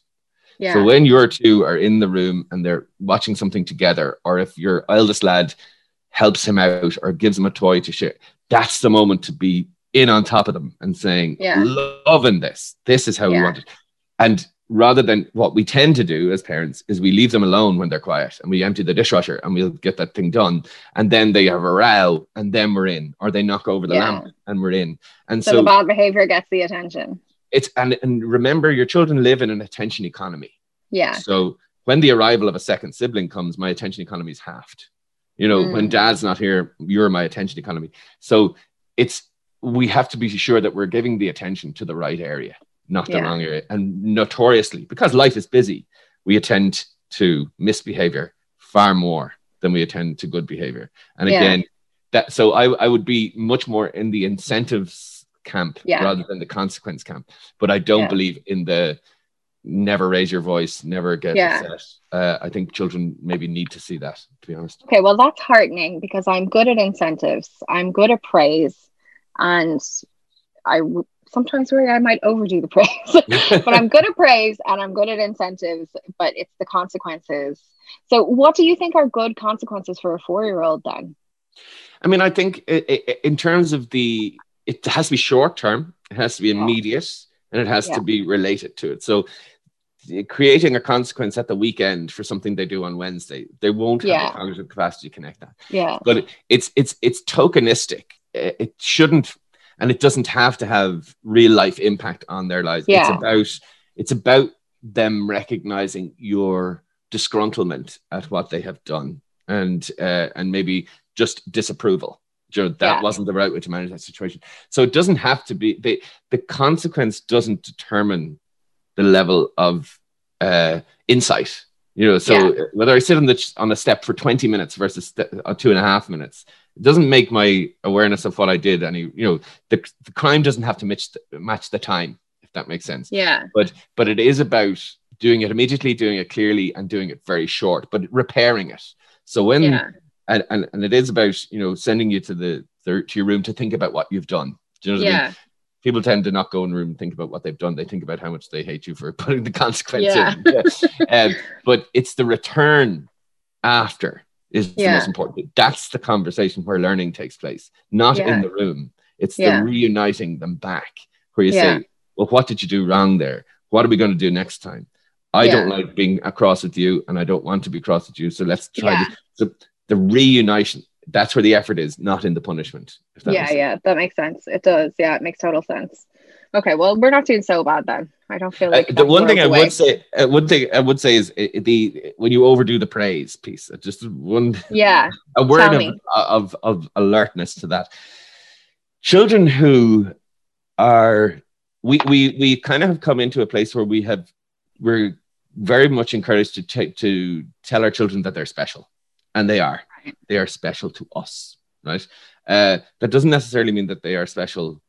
[0.58, 0.74] yeah.
[0.74, 4.58] So when your two are in the room and they're watching something together, or if
[4.58, 5.54] your eldest lad
[6.22, 8.14] helps him out or gives him a toy to share,
[8.50, 11.62] that's the moment to be in on top of them and saying, Yeah.
[12.06, 12.74] loving this.
[12.86, 13.64] This is how we want it.
[14.18, 17.78] And rather than what we tend to do as parents is we leave them alone
[17.78, 20.64] when they're quiet and we empty the dishwasher and we'll get that thing done.
[20.96, 23.94] And then they have a row and then we're in, or they knock over the
[23.94, 24.10] Yeah.
[24.10, 24.98] lamp and we're in.
[25.28, 27.20] And so, so the bad behavior gets the attention.
[27.52, 30.50] it's and, and remember your children live in an attention economy.
[30.90, 31.12] Yeah.
[31.12, 34.80] So when the arrival of a second sibling comes, my attention economy is halved.
[35.38, 35.90] You know, when Mm.
[35.90, 37.90] dad's not here, you're my attention economy.
[38.20, 38.56] So
[38.96, 39.22] it's
[39.62, 42.56] we have to be sure that we're giving the attention to the right area,
[42.88, 43.22] not the Yeah.
[43.24, 43.62] wrong area.
[43.70, 45.86] And notoriously, because life is busy,
[46.24, 50.90] we attend to misbehavior far more than we attend to good behavior.
[51.16, 51.36] And Yeah.
[51.38, 51.64] again,
[52.12, 56.04] that so I, I would be much more in the incentives camp Yeah.
[56.04, 57.30] rather than the consequence camp.
[57.58, 59.00] But I don't believe in the
[59.68, 61.60] never raise your voice, never get Yeah.
[61.60, 61.84] upset.
[62.10, 64.82] Uh, I think children maybe need to see that, to be honest.
[64.84, 67.50] Okay, well, that's heartening because I'm good at incentives.
[67.68, 68.76] I'm good at praise,
[69.38, 69.80] and
[70.64, 72.88] I w- sometimes worry I might overdo the praise.
[73.64, 77.60] but I'm good at praise and I'm good at incentives, but it's the consequences.
[78.08, 81.14] So, what do you think are good consequences for a four year old then?
[82.02, 85.56] I mean, I think i i in terms of the, it has to be short
[85.56, 87.10] term, it has to be immediate,
[87.52, 87.96] and it has Yeah.
[87.96, 89.02] to be related to it.
[89.02, 89.26] So,
[90.28, 94.08] creating a consequence at the weekend for something they do on Wednesday, they won't have
[94.08, 94.26] Yeah.
[94.32, 95.54] the cognitive capacity to connect that.
[95.70, 95.98] Yeah.
[96.04, 98.04] But it- it's it's it's tokenistic.
[98.34, 99.34] It it shouldn't,
[99.78, 102.86] and it doesn't have to have real life impact on their lives.
[102.88, 103.00] Yeah.
[103.00, 103.60] It's about
[103.96, 104.50] it's about
[104.82, 112.20] them recognizing your disgruntlement at what they have done, and uh, and maybe just disapproval.
[112.54, 113.02] You know, that Yeah.
[113.02, 114.40] wasn't the right way to manage that situation.
[114.70, 118.38] So it doesn't have to be the the consequence doesn't determine
[118.98, 119.98] the level of
[120.40, 121.64] uh, insight.
[121.94, 122.64] You know, so Yeah.
[122.74, 125.70] whether I sit on the on a step for twenty minutes versus st- uh, two
[125.70, 126.44] and a half minutes,
[126.76, 129.00] it doesn't make my awareness of what I did any.
[129.20, 129.40] You know,
[129.70, 133.10] the, the crime doesn't have to match the, match the time, if that makes sense.
[133.10, 133.44] Yeah.
[133.54, 134.78] But but it is about
[135.18, 138.82] doing it immediately, doing it clearly, and doing it very short, but repairing it.
[139.24, 139.90] So when Yeah.
[140.28, 143.26] and, and and it is about you know sending you to the, the to your
[143.26, 144.50] room to think about what you've done.
[144.82, 145.36] Do you know what I mean?
[145.82, 145.88] Yeah.
[145.90, 147.74] People tend to not go in the room and think about what they've done.
[147.74, 150.34] They think about how much they hate you for putting the consequence Yeah.
[150.34, 150.44] in.
[150.46, 150.62] Yeah.
[151.24, 153.08] um, but it's the return
[153.62, 155.50] after is the most important.
[155.54, 158.34] That's the conversation where learning takes place, not Yeah.
[158.34, 158.92] in the room.
[159.18, 159.58] It's Yeah.
[159.58, 160.92] the reuniting them back
[161.34, 161.78] where you Yeah.
[161.78, 161.84] say,
[162.16, 163.44] Well, what did you do wrong there?
[163.70, 164.86] What are we going to do next time?
[165.32, 165.52] I Yeah.
[165.52, 168.30] don't like being across with you and I don't want to be cross with you.
[168.30, 169.04] So let's try Yeah.
[169.34, 169.50] So
[169.86, 172.98] the reunition, that's where the effort is, not in the punishment.
[173.16, 173.50] If that Yeah.
[173.50, 173.76] Yeah.
[173.84, 174.46] That makes sense.
[174.46, 174.92] It does.
[174.98, 175.16] Yeah.
[175.16, 176.06] It makes total sense.
[176.54, 176.74] Okay.
[176.74, 178.10] Well, we're not doing so bad then.
[178.30, 179.60] I don't feel Uh, like the one thing I away.
[179.64, 182.86] would say, uh, one thing I would say is uh, the when you overdo the
[182.86, 185.10] praise piece, uh, just one Yeah.
[185.36, 187.88] a word of, of of alertness to that.
[189.00, 190.12] Children who
[190.78, 191.40] are
[191.82, 194.30] we we we kind of have come into a place where we have
[194.80, 195.18] we're
[195.56, 198.88] very much encouraged to take to tell our children that they're special,
[199.34, 199.80] and they are.
[200.28, 202.06] They are special to us, right?
[202.46, 204.80] Uh, that doesn't necessarily mean that they are special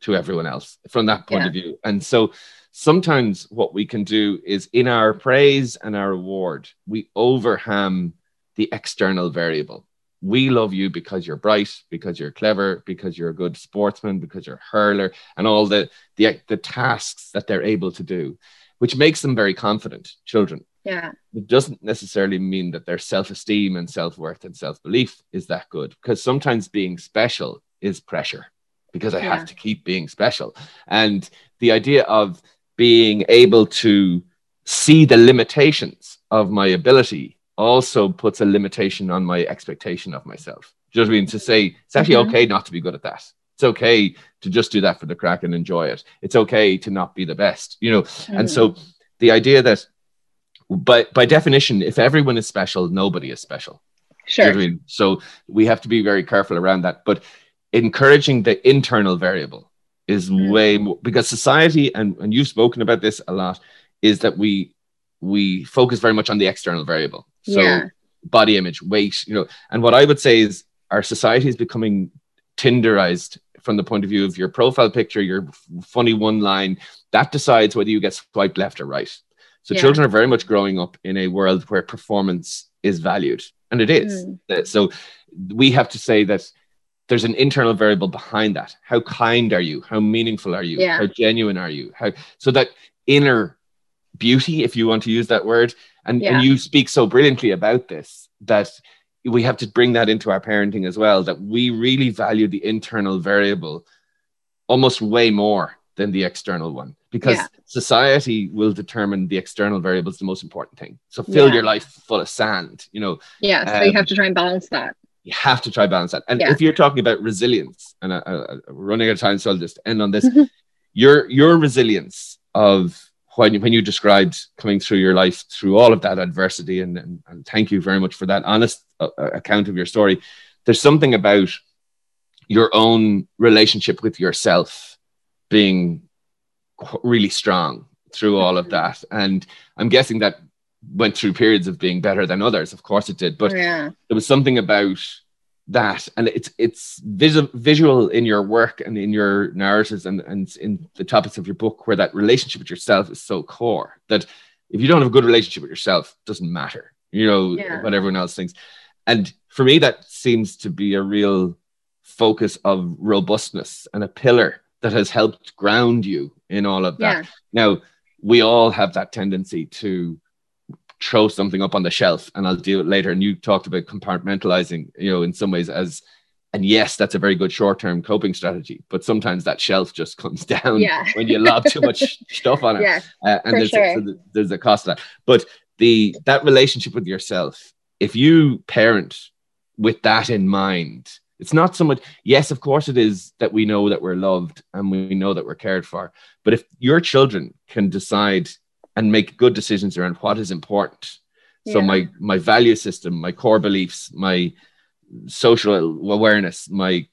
[0.00, 1.46] to everyone else from that point Yeah.
[1.46, 1.78] of view.
[1.84, 2.32] And so
[2.72, 8.12] sometimes what we can do is in our praise and our reward, we overham
[8.56, 9.86] the external variable.
[10.20, 14.46] We love you because you're bright, because you're clever, because you're a good sportsman, because
[14.46, 18.38] you're a hurler, and all the, the, the tasks that they're able to do,
[18.78, 20.64] which makes them very confident, children.
[20.84, 21.12] Yeah.
[21.34, 25.46] It doesn't necessarily mean that their self esteem and self worth and self belief is
[25.46, 28.46] that good, because sometimes being special is pressure
[28.92, 29.34] because I Yeah.
[29.36, 30.54] have to keep being special.
[30.86, 31.28] And
[31.58, 32.40] the idea of
[32.76, 34.22] being able to
[34.64, 40.74] see the limitations of my ability also puts a limitation on my expectation of myself.
[40.92, 41.26] Do you know what I mean?
[41.26, 42.28] To say it's actually Mhm.
[42.28, 43.24] okay not to be good at that.
[43.56, 46.02] It's okay to just do that for the crack and enjoy it.
[46.22, 48.04] It's okay to not be the best, you know.
[48.28, 48.74] And so
[49.20, 49.86] the idea that
[50.70, 53.82] by by definition, if everyone is special, nobody is special.
[54.26, 54.62] Do you know Sure.
[54.62, 54.80] I mean?
[54.86, 57.04] So we have to be very careful around that.
[57.04, 57.22] But
[57.72, 59.70] encouraging the internal variable
[60.06, 60.50] is Mm.
[60.50, 63.60] way more because society and, and you've spoken about this a lot
[64.02, 64.72] is that we
[65.20, 67.26] we focus very much on the external variable.
[67.42, 67.88] So Yeah.
[68.24, 72.10] body image, weight, you know, and what I would say is our society is becoming
[72.56, 75.48] Tinderized from the point of view of your profile picture, your
[75.82, 76.78] funny one line,
[77.10, 79.10] that decides whether you get swiped left or right.
[79.64, 79.80] So yeah.
[79.80, 83.90] children are very much growing up in a world where performance is valued, and it
[83.90, 84.26] is.
[84.26, 84.66] Mm.
[84.66, 84.90] So
[85.48, 86.48] we have to say that
[87.08, 88.76] there's an internal variable behind that.
[88.82, 89.80] How kind are you?
[89.80, 90.78] How meaningful are you?
[90.78, 90.98] Yeah.
[90.98, 91.92] How genuine are you?
[91.94, 92.68] How so that
[93.06, 93.58] inner
[94.16, 96.34] beauty, if you want to use that word, and, yeah.
[96.34, 98.70] and you speak so brilliantly about this that
[99.24, 102.62] we have to bring that into our parenting as well that we really value the
[102.64, 103.86] internal variable
[104.68, 107.46] almost way more than the external one because yeah.
[107.64, 111.54] society will determine the external variable is the most important thing so fill yeah.
[111.54, 114.34] your life full of sand you know yeah so um, you have to try and
[114.34, 116.50] balance that you have to try balance that and yeah.
[116.50, 119.78] if you're talking about resilience and I, I, running out of time so i'll just
[119.86, 120.28] end on this
[120.92, 126.02] your your resilience of when, when you described coming through your life through all of
[126.02, 129.68] that adversity and, and, and thank you very much for that honest uh, uh account
[129.68, 130.20] of your story
[130.64, 131.48] there's something about
[132.48, 134.98] your own relationship with yourself
[135.48, 136.02] being
[137.02, 138.72] really strong through all of mm-hmm.
[138.72, 139.04] that.
[139.10, 140.36] And i'm guessing that
[140.92, 142.72] went through periods of being better than others.
[142.72, 143.38] Of course it did.
[143.38, 143.90] But yeah.
[144.08, 144.98] there was something about
[145.68, 146.08] that.
[146.16, 150.88] And it's it's visual visual in your work and in your narratives and and in
[150.94, 154.26] the topics of your book where that relationship with yourself is so core that
[154.70, 157.82] if you don't have a good relationship with yourself doesn't matter you know yeah.
[157.82, 158.54] what everyone else thinks.
[159.06, 161.56] And for me that seems to be a real
[162.02, 167.24] focus of robustness and a pillar that has helped ground you in all of that
[167.24, 167.30] yeah.
[167.52, 167.78] now
[168.24, 170.18] we all have that tendency to
[171.02, 173.10] throw something up on the shelf and I'll do it later.
[173.10, 176.02] And you talked about compartmentalizing, you know, in some ways as,
[176.54, 180.44] and yes, that's a very good short-term coping strategy, but sometimes that shelf just comes
[180.46, 181.04] down yeah.
[181.14, 182.82] when you lob too much stuff on it.
[182.82, 183.98] Yeah, uh, and there's, sure.
[183.98, 185.00] a, there's a cost to that.
[185.26, 185.44] But
[185.78, 189.18] the that relationship with yourself, if you parent
[189.76, 193.64] with that in mind, it's not so much, yes, of course it is that we
[193.64, 196.12] know that we're loved and we know that we're cared for.
[196.44, 198.48] But if your children can decide
[198.96, 201.18] and make good decisions around what is important.
[201.66, 204.52] So my my value system, my core beliefs, my
[205.26, 205.74] social
[206.12, 207.06] awareness, my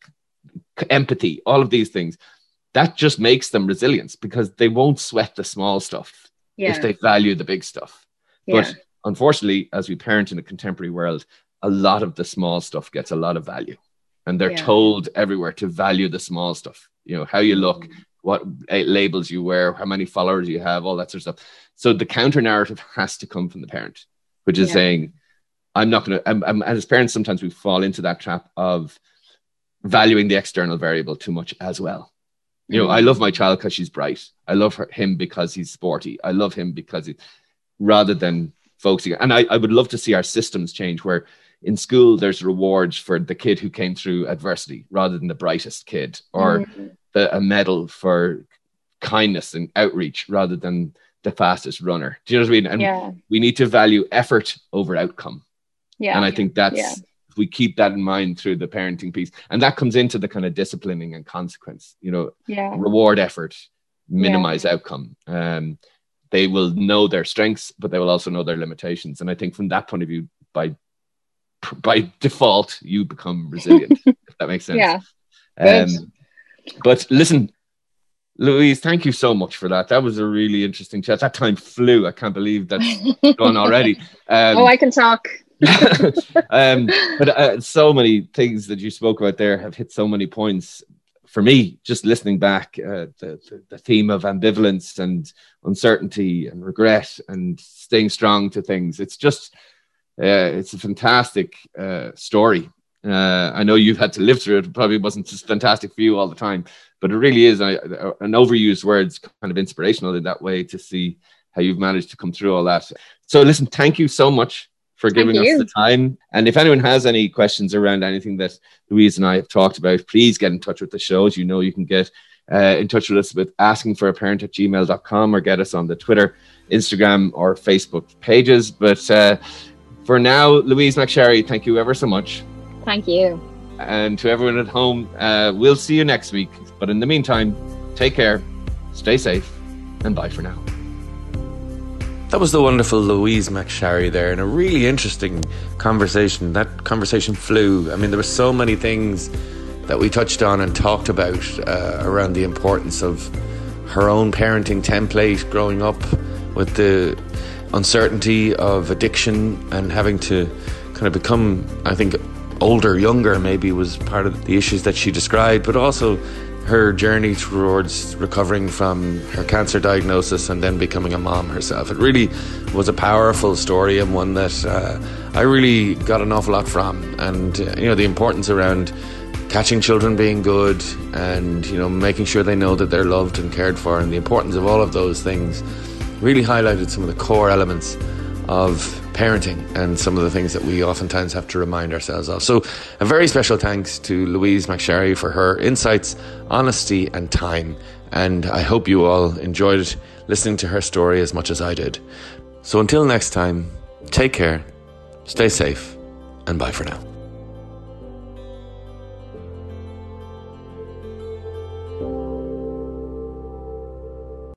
[0.90, 2.18] empathy, all of these things,
[2.74, 6.72] that just makes them resilient because they won't sweat the small stuff yeah.
[6.72, 8.06] if they value the big stuff.
[8.46, 8.62] Yeah.
[8.62, 11.26] But unfortunately, as we parent in a contemporary world,
[11.62, 13.78] a lot of the small stuff gets a lot of value.
[14.26, 16.90] And they're told everywhere to value the small stuff.
[17.06, 17.92] You know, how you look, mm
[18.22, 21.48] what labels you wear, how many followers you have, all that sort of stuff.
[21.76, 24.06] So the counter narrative has to come from the parent,
[24.44, 24.74] which is yeah.
[24.74, 25.14] saying,
[25.74, 29.00] I'm not going to, and as parents, sometimes we fall into that trap of
[29.84, 32.12] valuing the external variable too much as well.
[32.68, 32.94] You know, mm-hmm.
[32.94, 34.24] I love my child because she's bright.
[34.48, 36.22] I love her, him because he's sporty.
[36.24, 37.16] I love him because he,
[37.80, 41.26] rather than focusing, and I, I would love to see our systems change where
[41.64, 45.86] in school there's rewards for the kid who came through adversity rather than the brightest
[45.86, 48.46] kid or mm-hmm the, a medal for
[49.00, 52.18] kindness and outreach rather than the fastest runner.
[52.26, 52.68] Do you know what I mean?
[52.68, 53.12] And yeah.
[53.30, 55.44] we need to value effort over outcome.
[56.00, 56.16] Yeah.
[56.16, 56.94] And I think that's yeah.
[57.30, 60.28] if we keep that in mind through the parenting piece, and that comes into the
[60.28, 62.74] kind of disciplining and consequence, you know, yeah.
[62.76, 63.56] reward effort,
[64.10, 64.72] minimize yeah.
[64.72, 65.16] outcome.
[65.28, 65.78] Um,
[66.32, 69.22] they will know their strengths, but they will also know their limitations.
[69.22, 70.76] And I think from that point of view, by
[71.82, 74.00] by default, you become resilient.
[74.06, 74.78] if that makes sense.
[74.78, 75.00] Yeah.
[75.58, 76.12] Um,
[76.84, 77.52] but listen,
[78.38, 79.90] Louise, thank you so much for that.
[79.90, 81.20] That was a really interesting chat.
[81.20, 82.08] That time flew.
[82.08, 82.98] I can't believe that's
[83.38, 83.98] gone already.
[84.28, 85.28] Um, oh, I can talk.
[86.50, 86.90] um,
[87.20, 90.84] but uh, so many things that you spoke about there have hit so many points.
[91.28, 95.32] For me, just listening back, uh, the, the, the theme of ambivalence and
[95.64, 99.00] uncertainty and regret and staying strong to things.
[99.00, 99.56] It's just,
[100.22, 102.70] uh, it's a fantastic uh, story
[103.04, 104.66] uh, I know you've had to live through it.
[104.66, 104.74] it.
[104.74, 106.66] Probably wasn't just fantastic for you all the time,
[107.00, 107.74] but it really is an
[108.22, 109.12] overused word.
[109.42, 111.18] kind of inspirational in that way to see
[111.52, 112.90] how you've managed to come through all that.
[113.26, 116.18] So, listen, thank you so much for giving us the time.
[116.32, 118.54] And if anyone has any questions around anything that
[118.92, 121.26] Louise and I have talked about, please get in touch with the show.
[121.26, 122.12] As you know, you can get
[122.52, 125.74] uh, in touch with us with asking for a parent at gmail.com or get us
[125.74, 126.36] on the Twitter,
[126.70, 128.70] Instagram, or Facebook pages.
[128.70, 129.38] But uh,
[130.06, 132.44] for now, Louise McSharry, thank you ever so much.
[132.86, 133.40] Thank you.
[133.80, 136.50] And to everyone at home, uh, we'll see you next week.
[136.80, 137.56] But in the meantime,
[137.96, 138.42] take care,
[138.94, 139.50] stay safe,
[140.04, 140.58] and bye for now.
[142.30, 145.44] That was the wonderful Louise McSharry there, and a really interesting
[145.78, 146.54] conversation.
[146.54, 147.92] That conversation flew.
[147.92, 149.30] I mean, there were so many things
[149.88, 153.28] that we touched on and talked about uh, around the importance of
[153.90, 156.00] her own parenting template growing up
[156.56, 157.22] with the
[157.74, 160.46] uncertainty of addiction and having to
[160.94, 162.16] kind of become, I think,
[162.62, 166.18] older, younger, maybe was part of the issues that she described, but also
[166.66, 171.90] her journey towards recovering from her cancer diagnosis and then becoming a mom herself.
[171.90, 172.30] It really
[172.74, 175.00] was a powerful story and one that uh,
[175.38, 177.20] I really got an awful lot from.
[177.20, 178.94] And, uh, you know, the importance around
[179.50, 183.52] catching children being good and, you know, making sure they know that they're loved and
[183.52, 185.64] cared for and the importance of all of those things
[186.22, 187.96] really highlighted some of the core elements
[188.48, 192.42] of parenting and some of the things that we oftentimes have to remind ourselves of.
[192.42, 192.64] So,
[193.00, 196.16] a very special thanks to Louise McSharry for her insights,
[196.50, 197.76] honesty, and time.
[198.12, 199.94] And I hope you all enjoyed
[200.28, 202.00] listening to her story as much as I did.
[202.62, 203.72] So, until next time,
[204.12, 204.64] take care,
[205.26, 205.96] stay safe,
[206.48, 207.11] and bye for now.